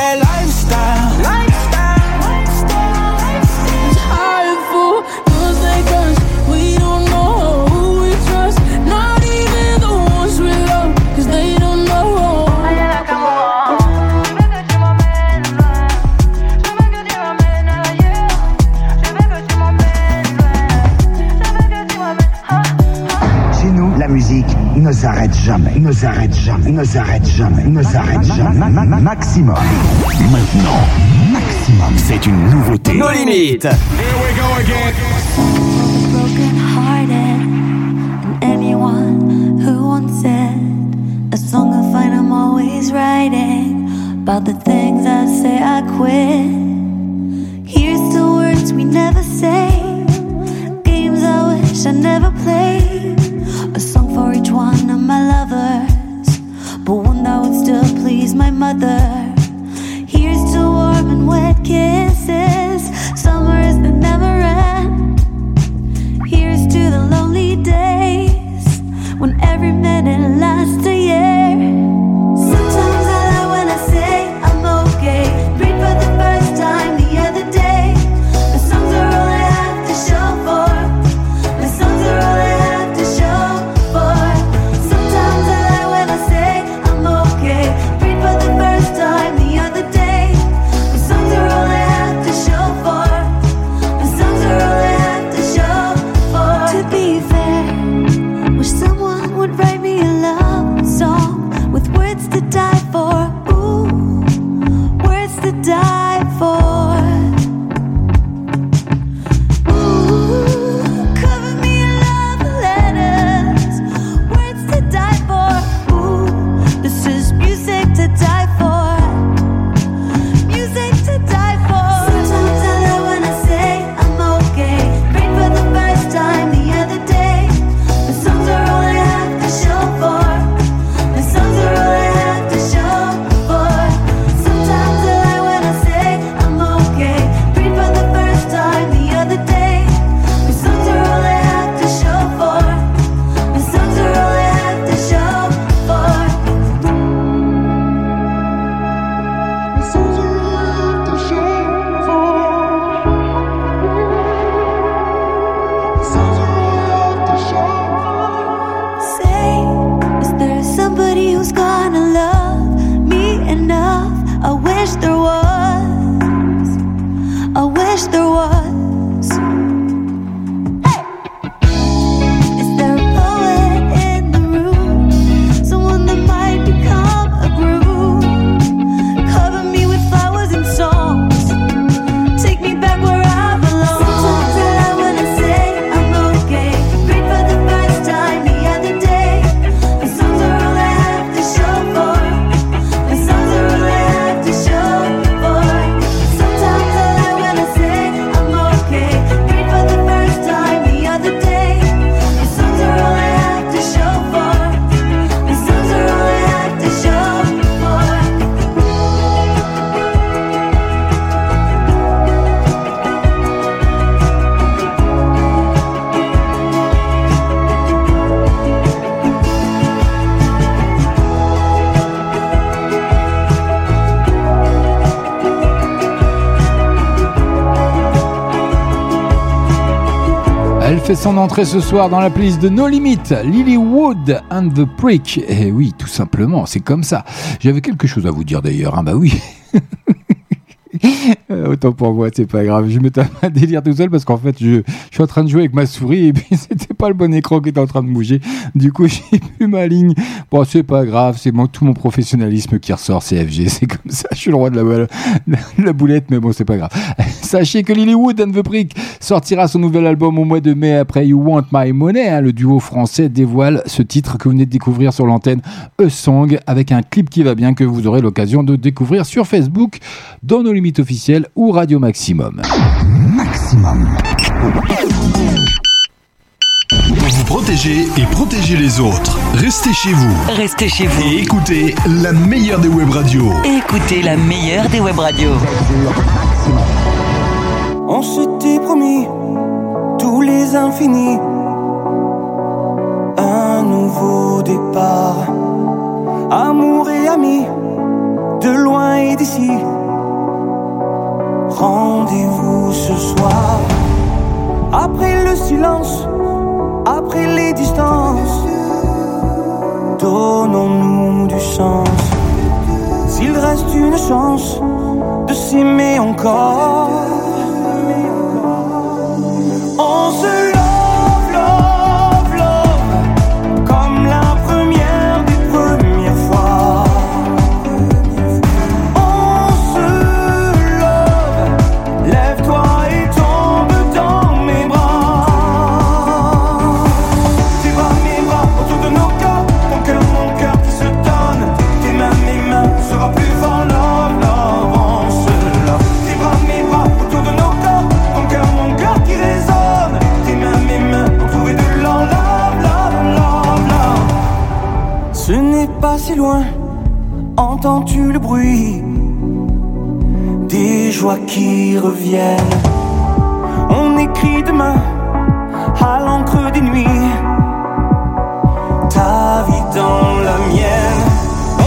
[25.32, 28.58] S'arrête jamais, ne s'arrête jamais, ne s'arrête jamais, ne s'arrête jamais.
[28.58, 29.54] Ma- ma- ma- Maximum.
[30.30, 30.80] Maintenant,
[31.32, 31.92] Maximum.
[31.96, 32.92] c'est une nouveauté.
[32.94, 33.66] Nos limites.
[36.12, 37.40] broken hearted
[38.42, 40.94] and anyone who once said
[41.32, 43.88] a song I find I'm always writing
[44.22, 47.66] about the things I say I quit.
[47.66, 49.70] Here's the words we never say,
[50.84, 53.18] games I wish I never played.
[53.76, 56.38] A song for each one my lovers,
[56.78, 59.33] but one that would still please my mother.
[231.04, 235.38] Fait son entrée ce soir dans la playlist de No Limit, Lilywood and the Prick.
[235.48, 237.26] Et oui, tout simplement, c'est comme ça.
[237.60, 239.34] J'avais quelque chose à vous dire d'ailleurs, hein, bah oui.
[241.50, 242.88] Euh, Autant pour moi, c'est pas grave.
[242.88, 245.48] Je me tape un délire tout seul parce qu'en fait, je, suis en train de
[245.48, 248.02] jouer avec ma souris et puis c'était pas le bon écran qui était en train
[248.02, 248.40] de bouger.
[248.74, 250.14] Du coup, j'ai plus ma ligne.
[250.50, 254.10] Bon, c'est pas grave, c'est mon- tout mon professionnalisme qui ressort, c'est FG, c'est comme
[254.10, 254.28] ça.
[254.32, 255.08] Je suis le roi de
[255.78, 256.90] la, boulette, mais bon, c'est pas grave.
[257.42, 258.94] Sachez que Lilywood and the Prick
[259.24, 262.28] sortira son nouvel album au mois de mai après You Want My Money.
[262.28, 262.40] hein.
[262.42, 265.62] le duo français dévoile ce titre que vous venez de découvrir sur l'antenne
[265.98, 269.46] A Song avec un clip qui va bien que vous aurez l'occasion de découvrir sur
[269.46, 269.98] Facebook,
[270.42, 272.60] dans nos limites officielles ou Radio Maximum.
[273.34, 274.08] Maximum.
[276.90, 280.34] Pour vous protéger et protéger les autres, restez chez vous.
[280.48, 281.22] Restez chez vous.
[281.22, 283.52] Et écoutez la meilleure des web radios.
[283.64, 285.54] Écoutez la meilleure des web radios.
[288.06, 289.26] On s'était promis
[290.18, 291.38] tous les infinis.
[293.38, 295.46] Un nouveau départ.
[296.50, 297.64] Amour et amis,
[298.60, 299.70] de loin et d'ici.
[301.70, 303.80] Rendez-vous ce soir.
[304.92, 306.28] Après le silence,
[307.06, 308.66] après les distances.
[310.18, 312.08] Donnons-nous du sens.
[313.28, 314.78] S'il reste une chance
[315.48, 317.33] de s'aimer encore.
[357.84, 359.02] Entends-tu le bruit
[360.70, 362.80] Des joies qui reviennent?
[363.90, 364.94] On écrit demain
[366.00, 367.28] à l'encre des nuits
[369.10, 371.24] Ta vie dans la mienne.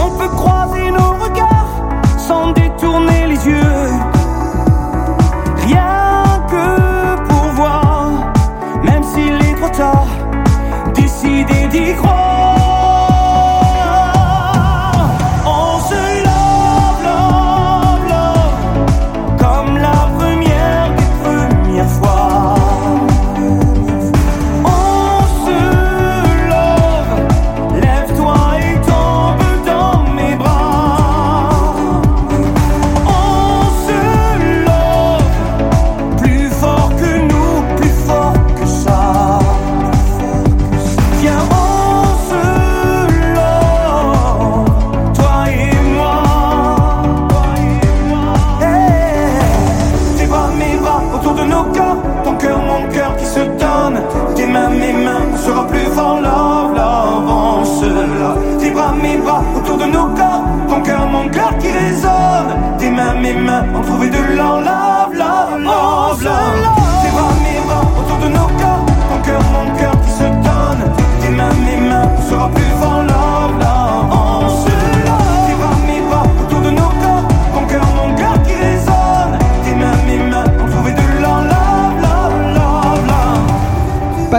[0.04, 3.77] On peut croiser nos regards Sans détourner les yeux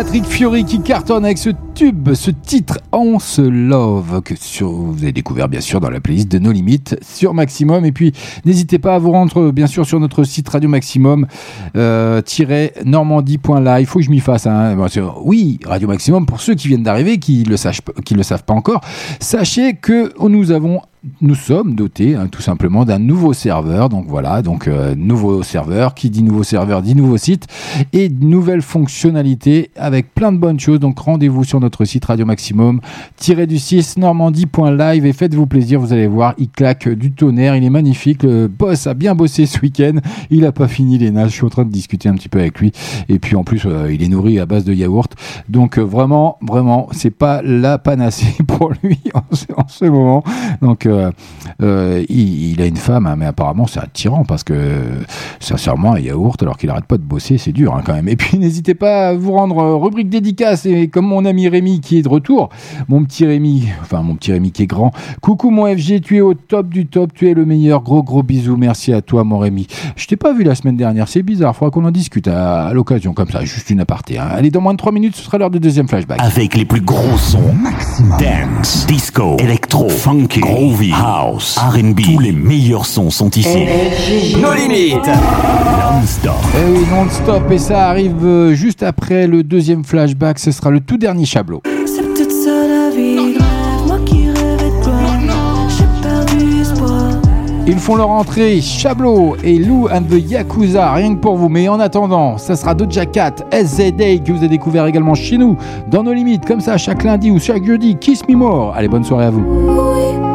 [0.01, 5.11] Patrick Fiori qui cartonne avec ce tube, ce titre On se love que vous avez
[5.11, 8.13] découvert bien sûr dans la playlist de No Limites sur Maximum et puis
[8.45, 11.27] n'hésitez pas à vous rendre bien sûr sur notre site Radio Maximum
[11.75, 12.21] euh,
[12.85, 13.81] normandie.live.
[13.81, 14.47] Il faut que je m'y fasse.
[14.47, 14.77] hein.
[15.21, 18.53] Oui, Radio Maximum pour ceux qui viennent d'arriver, qui le sachent, qui le savent pas
[18.53, 18.79] encore.
[19.19, 20.79] Sachez que nous avons
[21.21, 23.89] nous sommes dotés hein, tout simplement d'un nouveau serveur.
[23.89, 25.93] Donc voilà, donc euh, nouveau serveur.
[25.93, 27.47] Qui dit nouveau serveur dit nouveau site
[27.93, 30.79] et nouvelles fonctionnalités avec plein de bonnes choses.
[30.79, 32.81] Donc rendez-vous sur notre site Radio Maximum
[33.47, 35.79] du 6 normandie.live et faites-vous plaisir.
[35.79, 37.55] Vous allez voir, il claque du tonnerre.
[37.55, 38.23] Il est magnifique.
[38.23, 39.99] Le boss a bien bossé ce week-end.
[40.29, 41.31] Il a pas fini les nages.
[41.31, 42.71] Je suis en train de discuter un petit peu avec lui.
[43.07, 45.15] Et puis en plus, euh, il est nourri à base de yaourt.
[45.47, 50.23] Donc euh, vraiment, vraiment, c'est pas la panacée pour lui en ce, en ce moment.
[50.61, 51.11] Donc euh,
[51.61, 54.55] Euh, il, il a une femme, hein, mais apparemment c'est un tyran parce que
[55.39, 58.07] sincèrement, un yaourt alors qu'il arrête pas de bosser, c'est dur hein, quand même.
[58.07, 61.81] Et puis n'hésitez pas à vous rendre euh, rubrique dédicace et comme mon ami Rémi
[61.81, 62.49] qui est de retour,
[62.87, 64.91] mon petit Rémi, enfin mon petit Rémi qui est grand.
[65.21, 67.81] Coucou mon FG, tu es au top du top, tu es le meilleur.
[67.81, 69.67] Gros gros bisous, merci à toi mon Rémi.
[69.95, 72.73] Je t'ai pas vu la semaine dernière, c'est bizarre, faudra qu'on en discute à, à
[72.73, 74.17] l'occasion comme ça, juste une aparté.
[74.17, 74.27] hein.
[74.31, 76.19] Allez, dans moins de 3 minutes, ce sera l'heure du deuxième flashback.
[76.21, 77.53] Avec les plus gros sons.
[78.19, 80.39] Dance, disco, électro, funky,
[80.79, 82.01] groovy, house, R&B.
[82.01, 83.65] Tous les meilleurs sons sont ici.
[84.41, 84.95] Nos limites.
[84.95, 86.35] Non-stop.
[86.55, 90.79] Eh oui, non-stop, et ça arrive euh, juste après le deuxième flashback, ce sera le
[90.79, 91.61] tout dernier chablot.
[91.85, 93.37] C'est peut-être ça la vie.
[93.87, 94.93] Moi qui rêvais de toi,
[95.67, 97.11] j'ai perdu espoir.
[97.67, 101.49] Ils font leur entrée, Chablot et Lou and the Yakuza, rien que pour vous.
[101.49, 105.57] Mais en attendant, ça sera Doja Cat, SZA que vous avez découvert également chez nous,
[105.91, 107.95] dans nos limites, comme ça, chaque lundi ou chaque jeudi.
[107.97, 108.73] Kiss Me More.
[108.75, 110.28] Allez, bonne soirée à vous.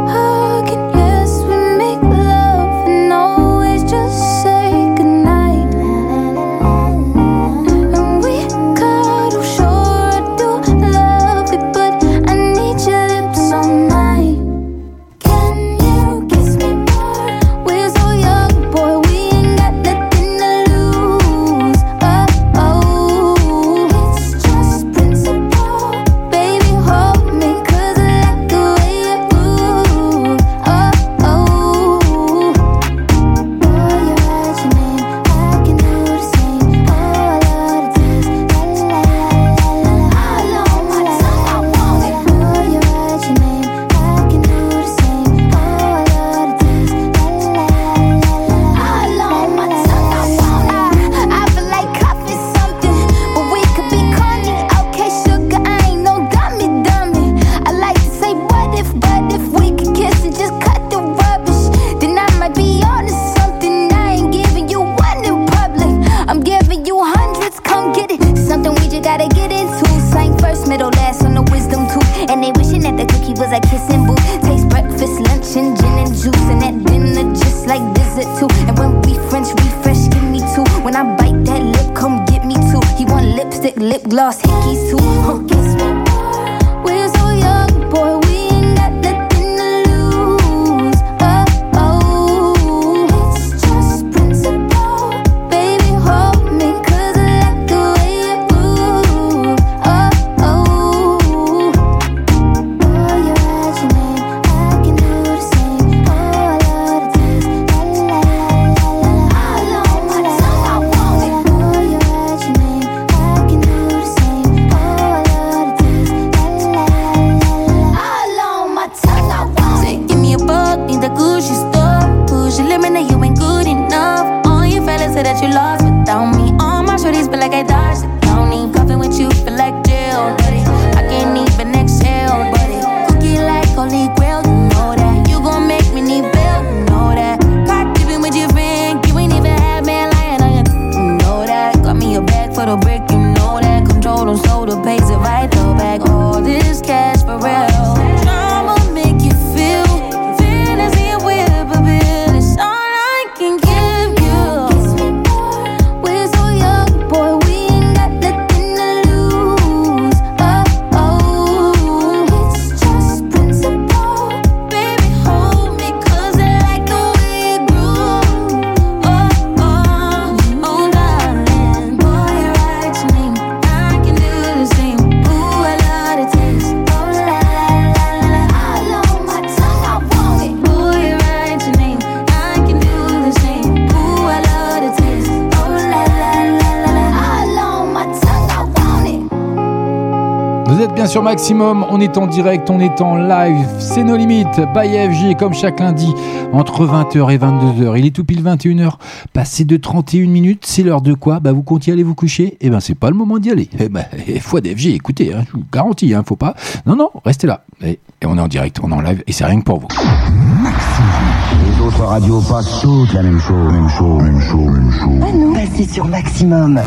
[191.35, 195.52] Maximum, on est en direct, on est en live, c'est nos limites, by FG comme
[195.52, 196.15] chaque lundi,
[196.52, 197.98] entre 20h et 22h.
[197.98, 198.93] Il est tout pile 21h,
[199.32, 201.40] passé de 31 minutes, c'est l'heure de quoi?
[201.40, 202.56] Bah vous comptiez aller vous coucher?
[202.61, 203.69] Eh ben c'est pas le moment d'y aller.
[203.81, 204.05] Eh ben,
[204.40, 206.55] foi d'FG, écoutez, hein, je vous garantis, hein, faut pas.
[206.86, 207.65] Non, non, restez là.
[207.82, 209.81] Et, et on est en direct, on est en live, et c'est rien que pour
[209.81, 209.89] vous.
[209.90, 215.52] Les autres radios passent toutes la même chose, même chose, même chose, même chose.
[215.52, 216.81] Passez sur Maximum.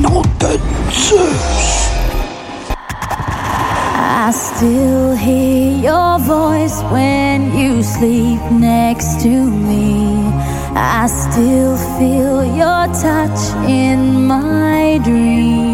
[0.00, 0.58] Non de
[0.90, 1.91] Zeus.
[4.24, 10.14] I still hear your voice when you sleep next to me.
[10.76, 15.71] I still feel your touch in my dream.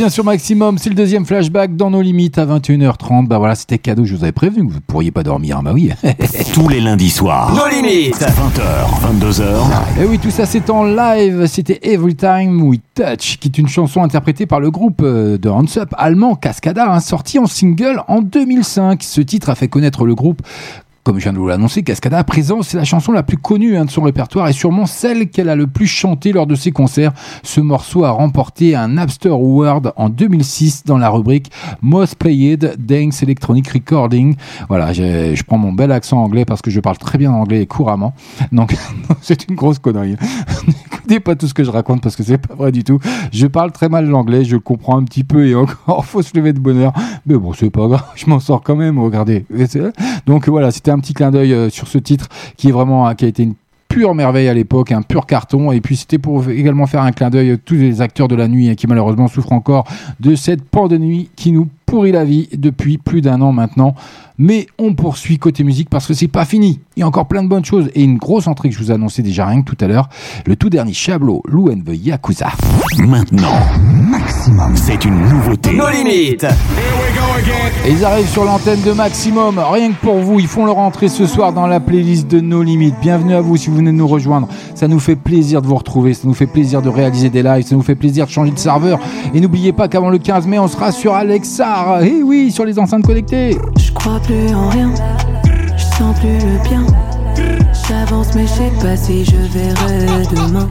[0.00, 3.26] Bien sur Maximum, c'est le deuxième flashback dans nos limites à 21h30.
[3.26, 5.60] Bah voilà, c'était cadeau, je vous avais prévenu que vous ne pourriez pas dormir.
[5.62, 5.90] Bah oui.
[6.54, 7.54] Tous les lundis soirs.
[7.54, 8.14] Nos limites.
[8.14, 10.00] 20h, 22h.
[10.00, 11.44] Et oui, tout ça c'est en live.
[11.44, 15.50] C'était Every Time We Touch, qui est une chanson interprétée par le groupe euh, de
[15.50, 19.02] Hands Up allemand Cascada, hein, sorti en single en 2005.
[19.02, 20.40] Ce titre a fait connaître le groupe.
[21.02, 23.74] Comme je viens de vous l'annoncer, Cascada à présent, c'est la chanson la plus connue
[23.78, 26.72] hein, de son répertoire et sûrement celle qu'elle a le plus chantée lors de ses
[26.72, 27.12] concerts.
[27.42, 31.50] Ce morceau a remporté un Napster Award en 2006 dans la rubrique
[31.80, 34.36] Most Played Dance Electronic Recording.
[34.68, 38.12] Voilà, je prends mon bel accent anglais parce que je parle très bien anglais couramment.
[38.52, 38.76] Donc,
[39.22, 40.16] c'est une grosse connerie.
[40.66, 42.98] N'écoutez pas tout ce que je raconte parce que c'est pas vrai du tout.
[43.32, 46.52] Je parle très mal l'anglais, je comprends un petit peu et encore, faut se lever
[46.52, 46.92] de bonheur.
[47.24, 49.46] Mais bon, c'est pas grave, je m'en sors quand même, regardez.
[50.26, 53.14] Donc voilà, c'était un petit clin d'œil euh, sur ce titre qui est vraiment, hein,
[53.14, 53.54] qui a été une
[53.88, 55.72] pure merveille à l'époque, un pur carton.
[55.72, 58.48] Et puis c'était pour également faire un clin d'œil à tous les acteurs de la
[58.48, 59.84] nuit hein, qui malheureusement souffrent encore
[60.20, 63.94] de cette pandémie qui nous pourrit la vie depuis plus d'un an maintenant.
[64.42, 66.80] Mais on poursuit côté musique parce que c'est pas fini.
[66.96, 68.90] Il y a encore plein de bonnes choses et une grosse entrée que je vous
[68.90, 70.08] ai annoncé déjà rien que tout à l'heure.
[70.46, 72.48] Le tout dernier Chablo, Lou and the Yakuza.
[73.00, 73.52] Maintenant,
[73.84, 75.74] Maximum, c'est une nouveauté.
[75.74, 76.46] Nos limites.
[77.86, 80.40] Et ils arrivent sur l'antenne de Maximum, rien que pour vous.
[80.40, 82.94] Ils font leur entrée ce soir dans la playlist de nos limites.
[83.02, 84.48] Bienvenue à vous si vous venez de nous rejoindre.
[84.74, 87.66] Ça nous fait plaisir de vous retrouver, ça nous fait plaisir de réaliser des lives,
[87.66, 89.00] ça nous fait plaisir de changer de serveur.
[89.34, 92.02] Et n'oubliez pas qu'avant le 15 mai, on sera sur Alexar.
[92.02, 93.58] Et oui, sur les enceintes connectées.
[93.78, 94.92] Je crois plus en rien,
[95.76, 96.86] je sens plus le bien.
[97.88, 100.68] J'avance mais je sais pas si je verrai demain.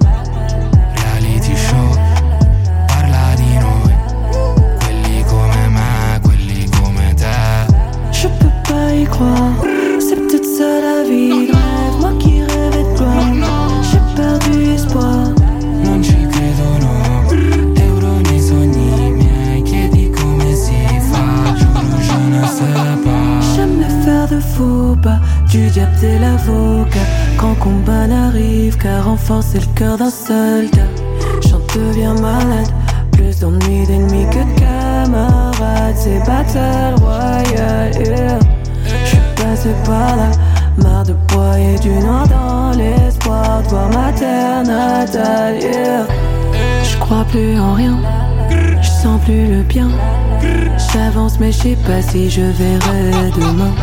[0.96, 1.90] Reality show,
[2.88, 3.92] parla di noi,
[4.80, 7.36] quelli come me, quelli come te.
[8.14, 9.58] Je peux pas y croire,
[10.00, 11.59] c'est peut-être ça la vie
[24.30, 25.20] de faux pas,
[25.50, 27.08] du diable t'es l'avocat.
[27.38, 30.90] Quand combat n'arrive qu'à renforcer le cœur d'un soldat.
[31.48, 32.70] J'en deviens malade,
[33.12, 35.96] plus d'ennuis d'ennemis que de camarades.
[35.96, 38.40] C'est battle royale, yeah.
[39.06, 40.32] J'suis passé par là,
[40.78, 46.08] marre de broyer du noir dans l'espoir de voir ma terre natale, yeah.
[46.84, 47.98] J'crois plus en rien,
[48.82, 49.90] j'sens plus le bien.
[50.94, 53.74] J'avance mais je sais pas si je verrai demain.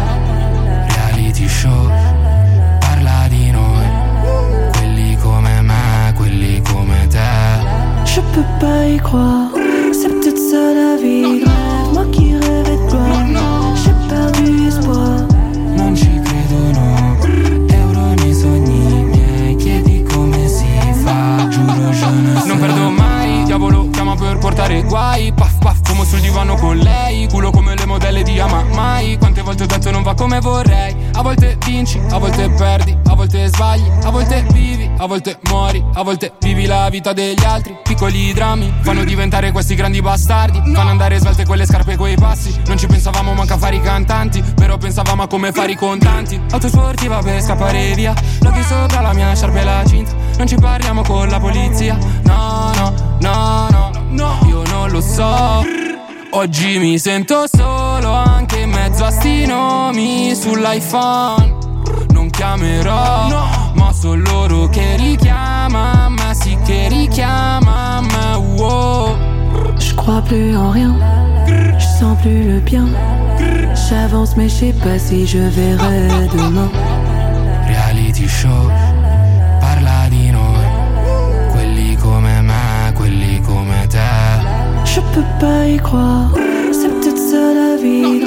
[1.46, 1.88] Reality show,
[2.80, 3.86] parla di noi,
[4.72, 7.20] quelli come me, quelli come te.
[8.04, 9.50] Je peux pas y croire,
[9.92, 11.44] c'est peut-être ça la vie.
[11.92, 13.06] Moi qui rêvais de toi,
[13.76, 15.26] j'ai perdu espoir.
[15.76, 17.16] Non ci credo no,
[17.74, 20.66] euro nei sogni miei, chiedi come si
[21.04, 25.32] fa, giuro je ne Non perdo mai, diavolo chiama per portare guai.
[25.32, 28.62] Paff, fumo sul divano con lei Culo come le modelle di Ama.
[28.72, 30.94] Mai Quante volte ho detto non va come vorrei.
[31.12, 35.84] A volte vinci, a volte perdi A volte sbagli, a volte vivi A volte muori,
[35.94, 37.76] a volte vivi la vita degli altri.
[37.82, 40.58] Piccoli drammi fanno diventare questi grandi bastardi.
[40.72, 42.54] Fanno andare svelte quelle scarpe e quei passi.
[42.66, 46.40] Non ci pensavamo manca a fare i cantanti Però pensavamo a come fare i contanti.
[46.50, 50.12] Auto sportiva per scappare via Loghi sopra la mia sciarpa e la cinta.
[50.36, 51.98] Non ci parliamo con la polizia.
[52.22, 54.38] No, no, no, no, no.
[54.46, 55.95] Io non lo so
[56.38, 61.54] Oggi mi sento solo anche in mezzo a sti nomi sull'iPhone
[62.10, 69.16] Non chiamerò, ma sono loro che richiama Ma sì che richiama, ma wow
[69.78, 70.94] Je crois plus en rien,
[71.78, 72.86] je sens plus le bien.
[73.88, 76.70] J'avance mais je sais pas si je verrai demain.
[77.66, 78.70] Reality show,
[84.96, 86.30] Je peux pas y croire,
[86.72, 88.24] c'est peut-être ça la vie.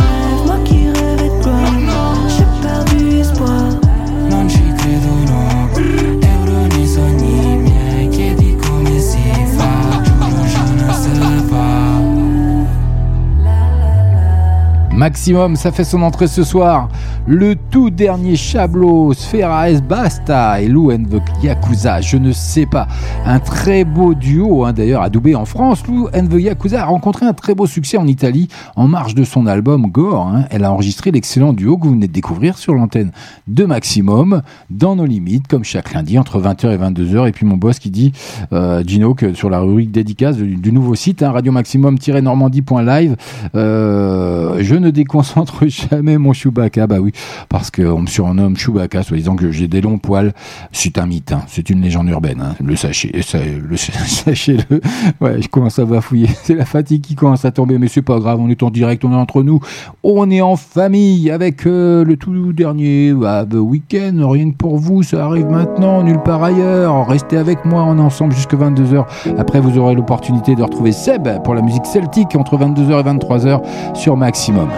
[15.09, 16.87] Maximum, ça fait son entrée ce soir.
[17.25, 21.99] Le tout dernier Chablo, Sfera S Basta et Lou and the Yakuza.
[21.99, 22.87] Je ne sais pas.
[23.25, 25.81] Un très beau duo, hein, d'ailleurs, adoubé en France.
[25.87, 29.23] Lou and the Yakuza a rencontré un très beau succès en Italie en marge de
[29.23, 30.27] son album Gore.
[30.27, 30.45] hein.
[30.51, 33.11] Elle a enregistré l'excellent duo que vous venez de découvrir sur l'antenne
[33.47, 37.27] de Maximum, dans nos limites, comme chaque lundi, entre 20h et 22h.
[37.27, 38.13] Et puis mon boss qui dit,
[38.53, 43.15] euh, Gino, que sur la rubrique dédicace du, nouveau site, hein, radio maximum-normandie.live,
[43.55, 46.87] euh, je ne déconcentre jamais mon Chewbacca.
[46.87, 47.11] Bah oui,
[47.49, 50.33] parce qu'on me surnomme Chewbacca, soi-disant que j'ai des longs poils.
[50.71, 51.41] C'est un mythe, hein.
[51.47, 52.41] c'est une légende urbaine.
[52.41, 52.55] hein.
[52.63, 54.81] Le sachez, ça- le sachez-le.
[55.21, 56.27] Ouais, je commence à bafouiller.
[56.43, 58.39] C'est la fatigue qui commence à tomber, mais c'est pas grave.
[58.41, 59.59] On est en direct, on est entre nous,
[60.03, 64.19] on est en famille avec euh, le tout dernier bah, The Weekend.
[64.23, 67.07] Rien que pour vous, ça arrive maintenant, nulle part ailleurs.
[67.07, 69.05] Restez avec moi, on ensemble jusqu'à 22h.
[69.37, 73.61] Après, vous aurez l'opportunité de retrouver Seb pour la musique celtique entre 22h et 23h
[73.95, 74.69] sur Maximum.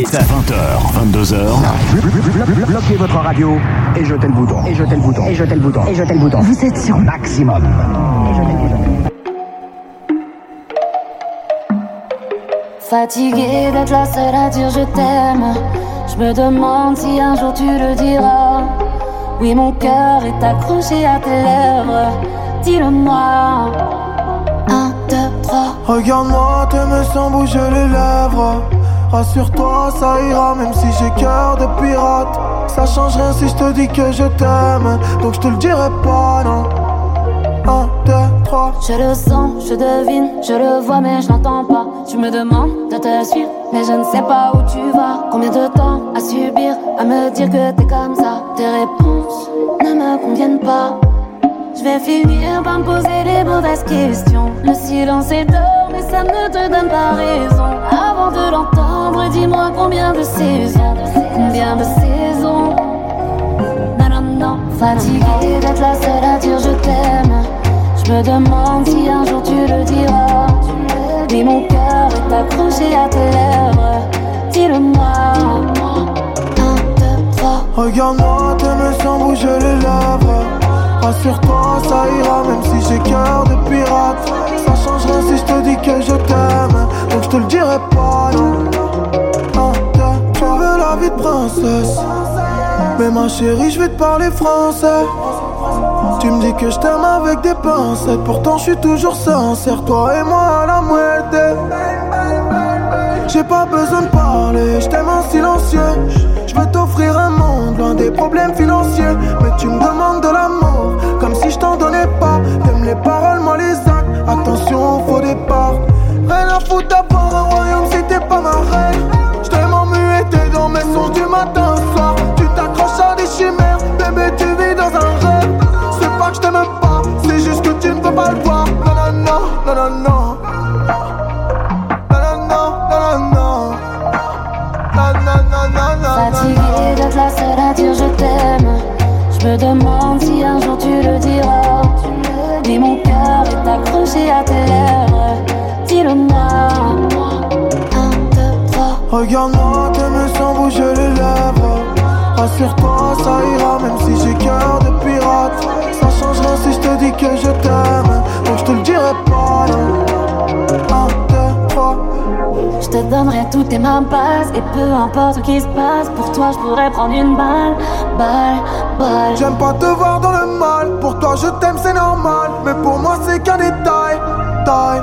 [0.00, 0.14] Limites.
[0.14, 2.66] 20h, 22h.
[2.66, 3.58] Bloquez votre radio
[3.96, 4.64] et jetez le bouton.
[4.66, 5.26] Et jetez le bouton.
[5.26, 5.86] Et jetez le bouton.
[5.86, 6.40] Et jetez le bouton.
[6.40, 7.62] Vous êtes sur maximum.
[12.80, 15.54] Fatiguée d'être la seule à dire je t'aime.
[16.08, 18.62] Je me demande si un jour tu le diras.
[19.40, 22.18] Oui, mon cœur est accroché à tes lèvres.
[22.62, 23.70] Dis-le-moi.
[24.68, 25.76] Un, deux, trois.
[25.86, 28.62] Regarde-moi, t'aimes sans bouger les lèvres.
[29.12, 32.38] Rassure-toi, ça ira, même si j'ai cœur de pirate.
[32.68, 34.98] Ça change rien si je te dis que je t'aime.
[35.20, 36.64] Donc je te le dirai pas, non.
[37.66, 38.72] Un, deux, trois.
[38.86, 41.86] Je le sens, je devine, je le vois, mais je n'entends pas.
[42.08, 45.28] Tu me demandes de te suivre, mais je ne sais pas où tu vas.
[45.32, 48.42] Combien de temps à subir, à me dire que t'es comme ça?
[48.56, 49.50] Tes réponses
[49.82, 50.98] ne me conviennent pas.
[51.76, 54.50] Je vais finir par me poser les mauvaises questions.
[54.64, 57.64] Le silence est d'or, mais ça ne te donne pas raison.
[57.90, 58.89] Avant de l'entendre,
[59.28, 60.94] dis-moi combien de saisons,
[61.34, 62.74] combien de saisons.
[63.98, 67.42] Non, non, fatiguée d'être la seule à dire je t'aime.
[68.04, 70.46] Je me demande si un jour tu le diras.
[71.30, 74.00] Mais mon cœur est accroché à tes lèvres.
[74.52, 75.06] Dis-le-moi.
[77.76, 80.44] Regarde-moi, t'aimes sans bouger les lèvres.
[81.00, 84.32] Rassure-toi, ça ira, même si j'ai cœur de pirate.
[84.66, 86.88] Ça change rien si je te dis que je t'aime.
[87.10, 88.59] Donc je te le dirai pas, non.
[92.98, 95.04] Mais ma chérie, je vais te parler français.
[96.20, 98.22] Tu me dis que je t'aime avec des pincettes.
[98.24, 99.82] Pourtant, je suis toujours sincère.
[99.84, 101.40] Toi et moi à la moitié.
[103.28, 105.78] J'ai pas besoin de parler, je t'aime en silencieux.
[106.46, 109.16] Je veux t'offrir un monde loin des problèmes financiers.
[109.40, 110.09] Mais tu me demandes
[152.40, 155.52] Rassure-toi, ça ira, même si j'ai cœur de pirate.
[155.92, 158.22] Ça change rien si je te dis que je t'aime.
[158.46, 160.06] Donc je te le dirai pas, non.
[160.90, 161.96] Un, deux, trois.
[162.80, 166.32] Je te donnerai toutes tes mains passes Et peu importe ce qui se passe Pour
[166.32, 167.76] toi je pourrais prendre une balle
[168.18, 168.56] Balle,
[168.98, 170.98] balle J'aime pas te voir dans le mal.
[171.00, 172.50] Pour toi, je t'aime, c'est normal.
[172.64, 174.18] Mais pour moi, c'est qu'un détail.
[174.64, 175.02] Taille,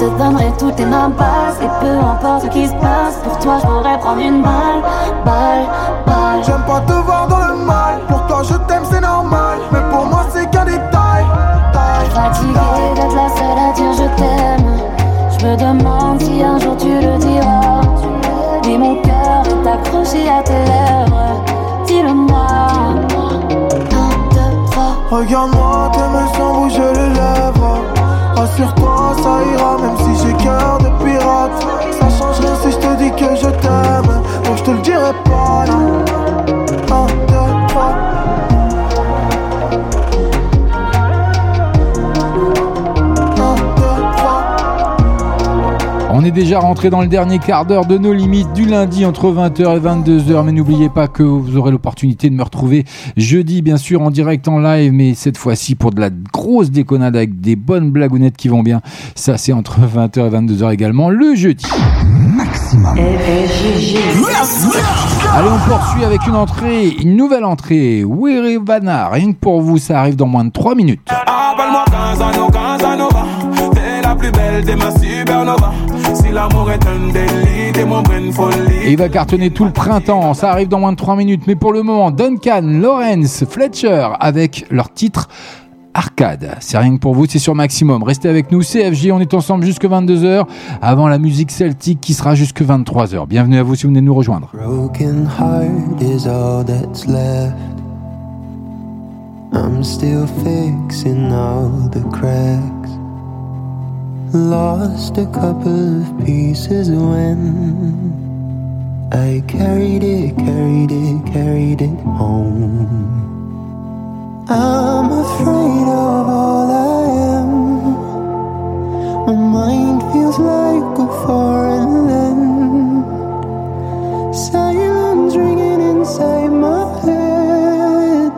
[0.00, 3.58] te donnerai toutes tes mains passes Et peu importe ce qui se passe Pour toi
[3.60, 4.82] je pourrais prendre une balle
[5.24, 5.66] Balle,
[6.06, 8.00] balle J'aime pas te voir dans le mal.
[8.08, 9.58] Pour toi, je t'aime, c'est normal.
[9.72, 11.24] Mais pour moi, c'est qu'un détail.
[11.72, 14.70] Taille, Fatiguée d'être la seule à dire je t'aime
[15.38, 17.80] Je me demande si un jour tu le diras
[18.66, 21.44] Mais mon cœur est accroché à tes lèvres
[21.86, 22.46] Dis-le-moi
[25.10, 27.19] Regarde-moi, t'aimes sans bouger les lèvres.
[28.60, 31.66] Rassure-toi, ça ira, même si j'ai cœur de pirate.
[31.98, 34.22] Ça change rien si je te dis que je t'aime.
[34.44, 36.09] Donc je te le dirai pas, non.
[46.20, 49.32] On est déjà rentré dans le dernier quart d'heure de nos limites du lundi entre
[49.32, 50.44] 20h et 22h.
[50.44, 52.84] Mais n'oubliez pas que vous aurez l'opportunité de me retrouver
[53.16, 54.92] jeudi, bien sûr, en direct en live.
[54.92, 58.82] Mais cette fois-ci pour de la grosse déconnade avec des bonnes blagounettes qui vont bien.
[59.14, 61.64] Ça, c'est entre 20h et 22h également le jeudi.
[62.04, 62.98] Maximum.
[65.32, 68.04] Allez, on poursuit avec une entrée, une nouvelle entrée.
[68.04, 71.00] Wirivana, rien que pour vous, ça arrive dans moins de 3 minutes.
[71.08, 73.24] Appelle-moi Casanova, Casanova.
[73.72, 75.72] T'es la plus belle, t'es ma supernova.
[76.14, 78.74] Si l'amour est un délit, t'es mon brain folie.
[78.84, 81.42] Et il va cartonner tout le printemps, ça arrive dans moins de 3 minutes.
[81.46, 85.28] Mais pour le moment, Duncan, Lawrence, Fletcher avec leur titre
[85.94, 86.56] Arcade.
[86.60, 88.02] C'est rien que pour vous, c'est sur Maximum.
[88.02, 90.46] Restez avec nous, CFJ, on est ensemble jusque 22h,
[90.80, 93.26] avant la musique celtique qui sera jusque 23h.
[93.26, 94.50] Bienvenue à vous si vous venez de nous rejoindre.
[94.52, 97.54] Broken heart is all that's left.
[99.52, 102.99] I'm still fixing all the cracks.
[104.32, 107.40] Lost a couple of pieces when
[109.10, 112.86] I carried it, carried it, carried it home.
[114.48, 117.06] I'm afraid of all I
[117.38, 117.50] am.
[119.26, 123.04] My mind feels like a foreign land.
[124.32, 128.32] Silence ringing inside my head.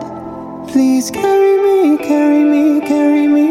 [0.69, 3.42] Please carry me, carry me, carry me.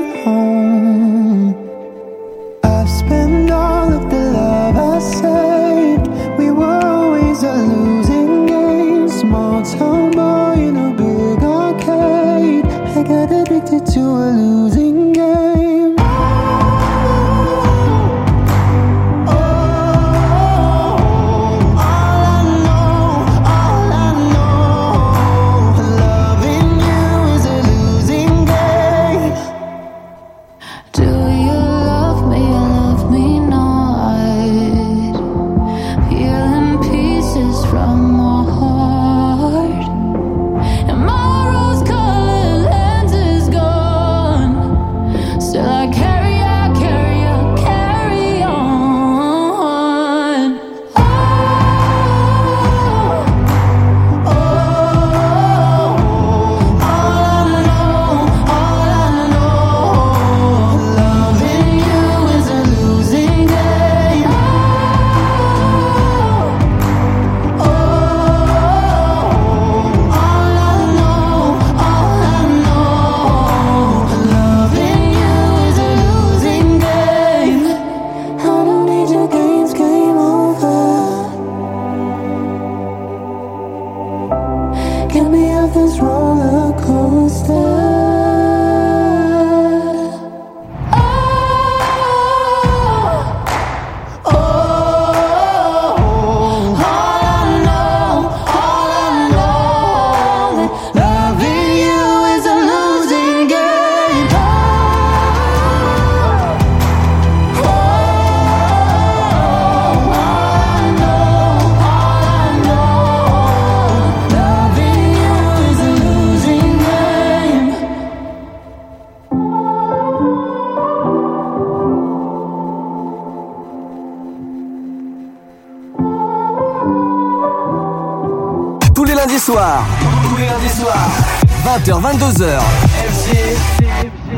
[131.73, 132.61] 20h, 22h.
[133.09, 133.57] FG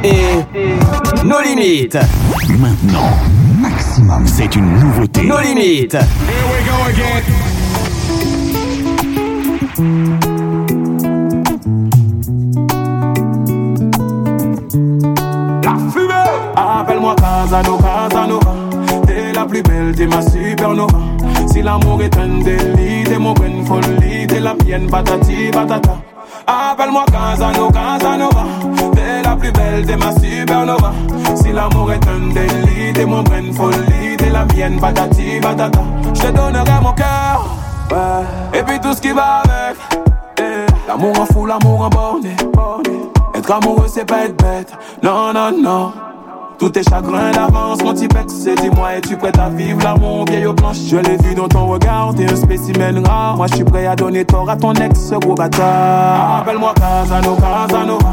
[0.04, 0.44] et
[1.24, 1.98] nos limites.
[2.60, 3.10] Maintenant,
[3.58, 4.24] maximum.
[4.24, 5.24] C'est une nouveauté.
[5.24, 5.94] Nos limites.
[5.94, 6.04] La
[15.90, 16.14] fumée
[16.54, 18.54] Appelle-moi Casanova, Casanova
[19.08, 21.00] T'es la plus belle, t'es ma supernova
[21.52, 26.03] Si l'amour est un délit, t'es mon bonne folie T'es la mienne, patati patata
[26.94, 28.44] Appelle-moi Casanova, Casanova
[28.94, 30.92] T'es la plus belle, t'es ma supernova.
[31.34, 34.16] Si l'amour est un délit, t'es mon bonne folie.
[34.16, 35.80] T'es la mienne, patati patata.
[36.14, 37.56] Je te donnerai mon cœur.
[37.90, 38.58] Ouais.
[38.58, 39.76] Et puis tout ce qui va avec.
[40.38, 42.36] Eh, L'amour en fou, l'amour en borné.
[43.34, 44.72] Être amoureux, c'est pas être bête.
[45.02, 45.92] Non, non, non.
[46.64, 48.32] Tous tes chagrins d'avance, mon petit pex,
[48.62, 50.78] dis-moi, es-tu prête à vivre l'amour vieille aux planches?
[50.88, 53.36] Je l'ai vu dans ton regard, t'es un spécimen rare.
[53.36, 56.38] Moi, je suis prêt à donner tort à ton ex, gros bâtard.
[56.38, 58.08] Appelle-moi Casanova, Casanova.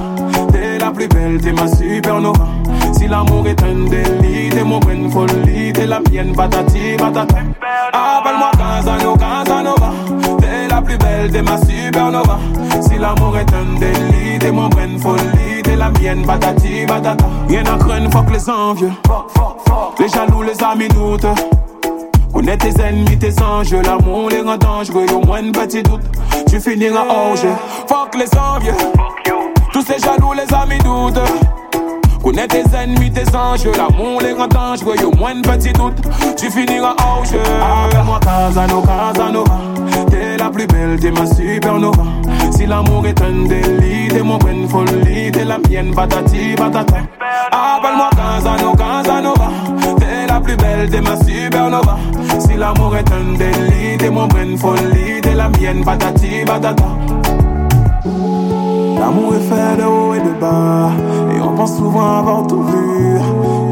[0.51, 2.45] T'es la plus belle, t'es ma supernova.
[2.91, 7.37] Si l'amour est un délit, t'es mon bonne folie, t'es la mienne, patati, patata.
[7.93, 9.93] Appelle-moi Casanova, Casanova.
[10.41, 12.37] T'es la plus belle, t'es ma supernova.
[12.81, 17.25] Si l'amour est un délit, t'es mon bonne folie, t'es la mienne, patati, patata.
[17.47, 18.91] Rien à craindre, fuck les envieux.
[19.99, 21.27] Les jaloux, les amis doutent.
[22.33, 26.01] Connais tes ennemis, tes enjeux, l'amour les rend dangereux, au moins un petit doute,
[26.49, 27.03] tu finiras
[27.35, 27.49] jeu.
[27.87, 28.73] Fuck les envieux,
[29.73, 31.19] tous ces jaloux, les amis doutent.
[32.23, 36.01] Connais tes ennemis, tes enjeux, l'amour les rend dangereux, au moins un petit doute,
[36.37, 37.39] tu finiras hors jeu.
[37.39, 39.57] Appelle-moi Casanova, Casanova,
[40.09, 42.03] t'es la plus belle, t'es ma supernova.
[42.61, 46.97] Si l'amour est un délit, t'es mon bonne folie, t'es la mienne, patati, patata.
[47.51, 49.49] Appelle-moi Casanova, Casanova,
[49.97, 51.97] t'es la plus belle, t'es ma supernova.
[52.37, 56.85] Si l'amour est un délit, t'es mon bonne folie, t'es la mienne, patati, patata.
[58.99, 60.91] L'amour est fait de haut et de bas,
[61.35, 63.17] et on pense souvent avoir tout vu.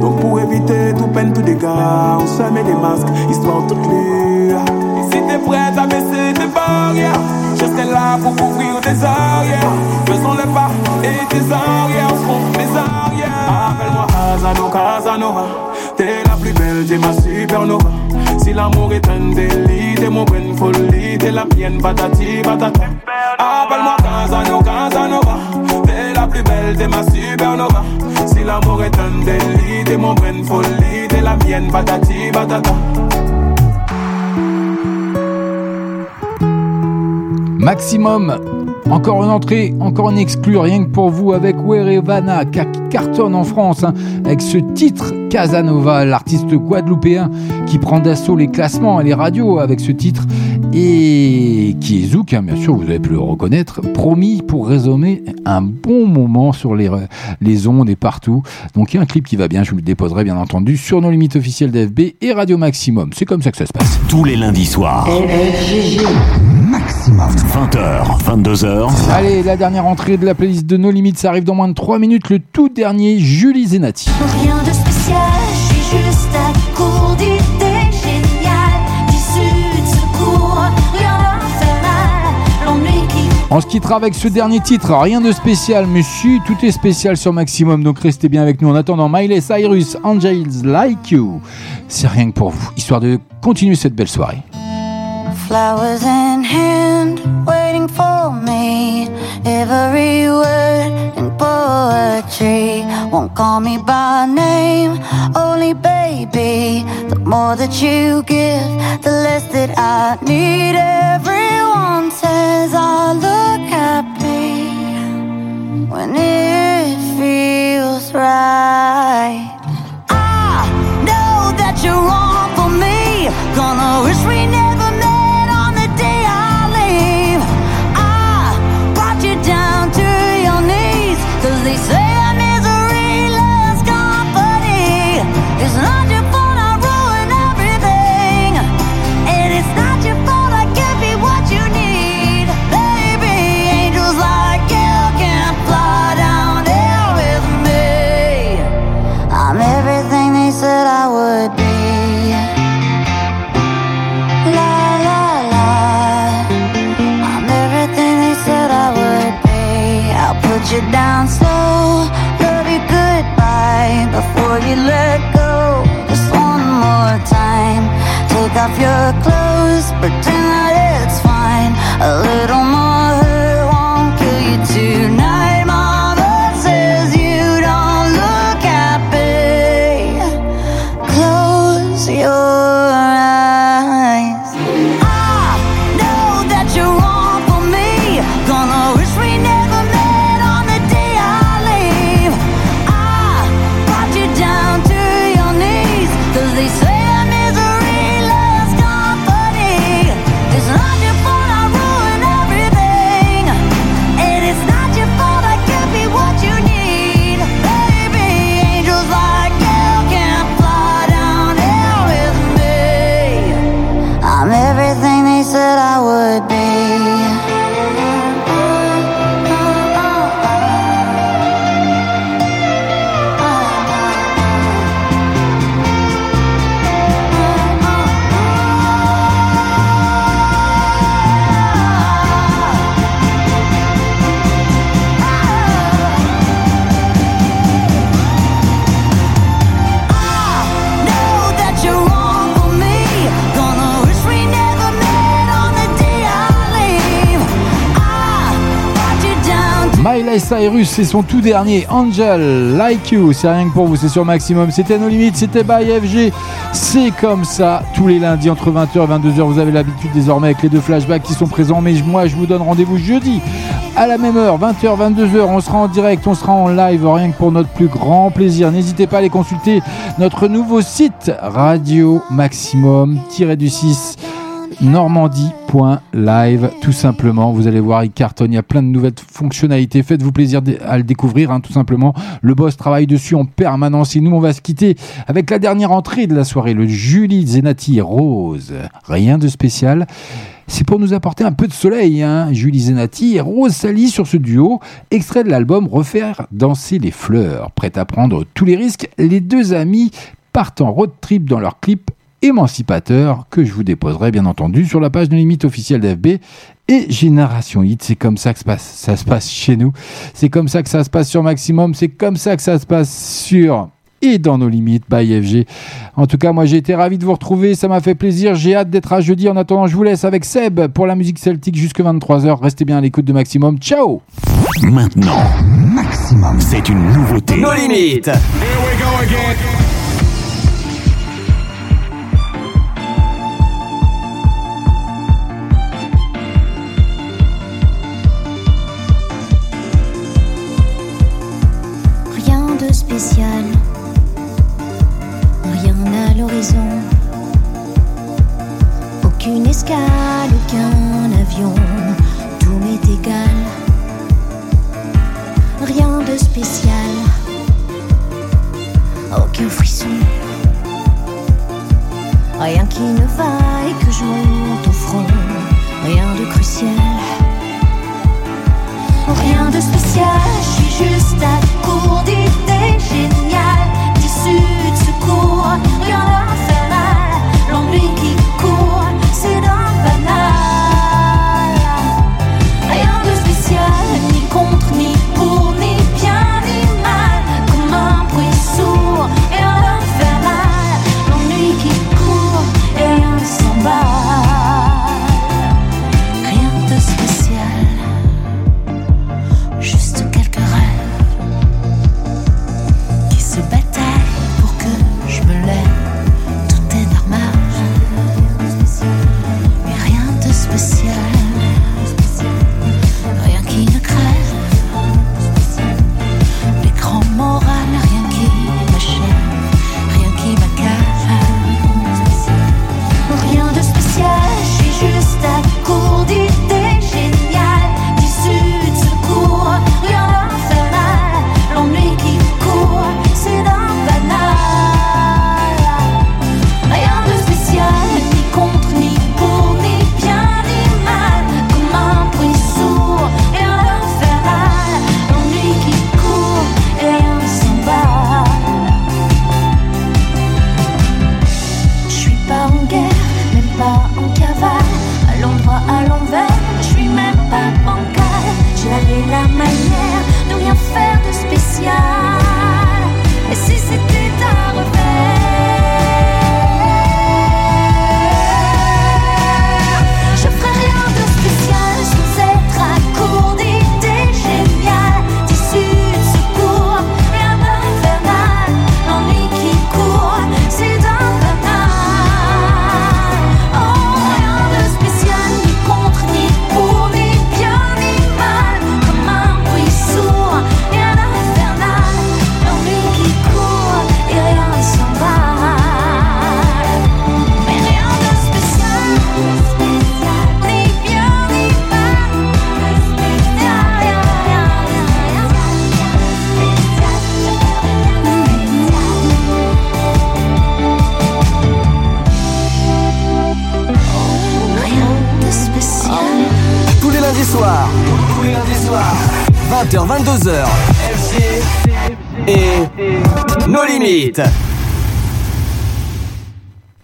[0.01, 4.55] Donc pour éviter tout peine, tout dégât, on se met des masques, histoire toute lue.
[5.11, 7.19] Si t'es prête à baisser tes barrières,
[7.55, 9.73] je serai là pour couvrir tes arrières.
[10.05, 10.69] Faisons le pas
[11.03, 13.29] et tes arrières seront mes arrières.
[13.69, 15.45] Appelle-moi Casanova, Casanova,
[15.97, 17.89] t'es la plus belle, t'es ma supernova.
[18.37, 22.81] Si l'amour est un délit, t'es mon bonne folie, t'es la mienne, patati, patata.
[23.39, 25.37] Appelle-moi Casanova, Casanova,
[25.85, 27.83] t'es la plus belle, t'es ma supernova.
[28.27, 32.71] Si l'amour est un délit, t'es mon bonne folie, t'es la mienne, patati, patata.
[37.59, 38.35] Maximum.
[38.89, 43.43] Encore une entrée, encore une exclue, rien que pour vous avec Werevana qui cartonne en
[43.43, 43.93] France hein,
[44.25, 47.29] avec ce titre Casanova, l'artiste guadeloupéen
[47.67, 50.25] qui prend d'assaut les classements et les radios avec ce titre
[50.73, 55.23] et qui est Zouk, hein, bien sûr, vous avez pu le reconnaître, promis pour résonner
[55.45, 56.89] un bon moment sur les,
[57.41, 58.41] les ondes et partout.
[58.73, 60.77] Donc il y a un clip qui va bien, je vous le déposerai bien entendu
[60.77, 63.09] sur nos limites officielles d'FB et Radio Maximum.
[63.13, 63.99] C'est comme ça que ça se passe.
[64.07, 65.07] Tous les lundis soirs.
[67.11, 68.89] 20h, 22h.
[69.11, 71.73] Allez, la dernière entrée de la playlist de No Limites, ça arrive dans moins de
[71.73, 72.29] 3 minutes.
[72.29, 74.09] Le tout dernier, Julie Zenati.
[74.43, 75.17] Rien de spécial,
[75.51, 79.07] je suis juste à court d'idées géniales.
[79.07, 80.61] D'issue de secours,
[80.93, 82.65] rien ne me fait mal.
[82.65, 86.57] L'ennui qui On se quittera avec ce dernier titre, rien de spécial, mais si, tout
[86.63, 88.69] est spécial sur Maximum, donc restez bien avec nous.
[88.69, 91.41] En attendant, Miley Cyrus, Angels Like You,
[91.87, 94.43] c'est rien que pour vous, histoire de continuer cette belle soirée.
[95.49, 99.07] Flowers in hand, waiting for me.
[99.43, 105.01] Every word in poetry won't call me by name,
[105.35, 106.85] only baby.
[107.09, 108.69] The more that you give,
[109.01, 110.75] the less that I need.
[110.75, 114.69] Everyone says I look happy
[115.89, 119.49] when it feels right.
[120.11, 120.69] I
[121.07, 122.05] know that you're
[122.55, 123.33] for me.
[123.55, 124.78] Gonna wish we never
[250.83, 253.33] C'est son tout dernier Angel Like You.
[253.33, 254.69] C'est rien que pour vous, c'est sur Maximum.
[254.71, 256.31] C'était nos limites, c'était by FG.
[256.73, 259.41] C'est comme ça tous les lundis entre 20h et 22h.
[259.41, 261.81] Vous avez l'habitude désormais avec les deux flashbacks qui sont présents.
[261.81, 263.41] Mais moi, je vous donne rendez-vous jeudi
[263.95, 265.41] à la même heure, 20h, 22h.
[265.41, 268.71] On sera en direct, on sera en live, rien que pour notre plus grand plaisir.
[268.71, 269.81] N'hésitez pas à aller consulter
[270.19, 274.28] notre nouveau site Radio Maximum-du-6
[274.81, 277.51] normandie.live tout simplement.
[277.51, 278.51] Vous allez voir il cartonne.
[278.51, 280.03] Il y a plein de nouvelles fonctionnalités.
[280.03, 282.13] Faites-vous plaisir à le découvrir hein, tout simplement.
[282.41, 284.15] Le boss travaille dessus en permanence.
[284.15, 284.95] Et nous on va se quitter
[285.27, 288.73] avec la dernière entrée de la soirée le Julie Zenati Rose.
[289.05, 290.07] Rien de spécial.
[290.67, 292.49] C'est pour nous apporter un peu de soleil, hein.
[292.53, 294.79] Julie Zenati et Rose Sally sur ce duo,
[295.09, 297.71] extrait de l'album Refaire danser les fleurs.
[297.71, 300.11] Prête à prendre tous les risques, les deux amis
[300.53, 302.11] partent en road trip dans leur clip
[302.41, 306.39] émancipateur que je vous déposerai bien entendu sur la page de limite officielle d'FB
[306.87, 308.03] et Génération Hit.
[308.03, 309.93] C'est comme ça que ça se passe, ça se passe chez nous.
[310.33, 311.93] C'est comme ça que ça se passe sur Maximum.
[311.93, 313.89] C'est comme ça que ça se passe sur
[314.21, 315.65] et dans nos limites by FG.
[316.15, 318.75] En tout cas, moi j'ai été ravi de vous retrouver, ça m'a fait plaisir, j'ai
[318.75, 319.47] hâte d'être à jeudi.
[319.49, 322.61] En attendant, je vous laisse avec Seb pour la musique celtique jusque 23h.
[322.61, 323.77] Restez bien à l'écoute de Maximum.
[323.77, 324.21] Ciao
[324.83, 327.57] Maintenant, Maximum, c'est une nouveauté.
[327.57, 328.29] Nos limites.
[345.65, 345.97] rien
[346.29, 346.87] à l'horizon,
[349.25, 351.75] aucune escale, aucun avion,
[352.61, 353.57] tout m'est égal,
[355.83, 357.11] rien de spécial,
[359.35, 360.05] aucun frisson,
[362.57, 365.25] rien qui ne va et que je monte au front,
[366.05, 366.89] rien de crucial.
[369.27, 370.25] Rien de spécial,
[370.63, 372.23] je suis juste à court
[372.79, 373.78] géniales, d'issues
[520.05, 520.65] 20h, 22h.
[521.13, 521.37] FG
[522.47, 524.41] et nos limites.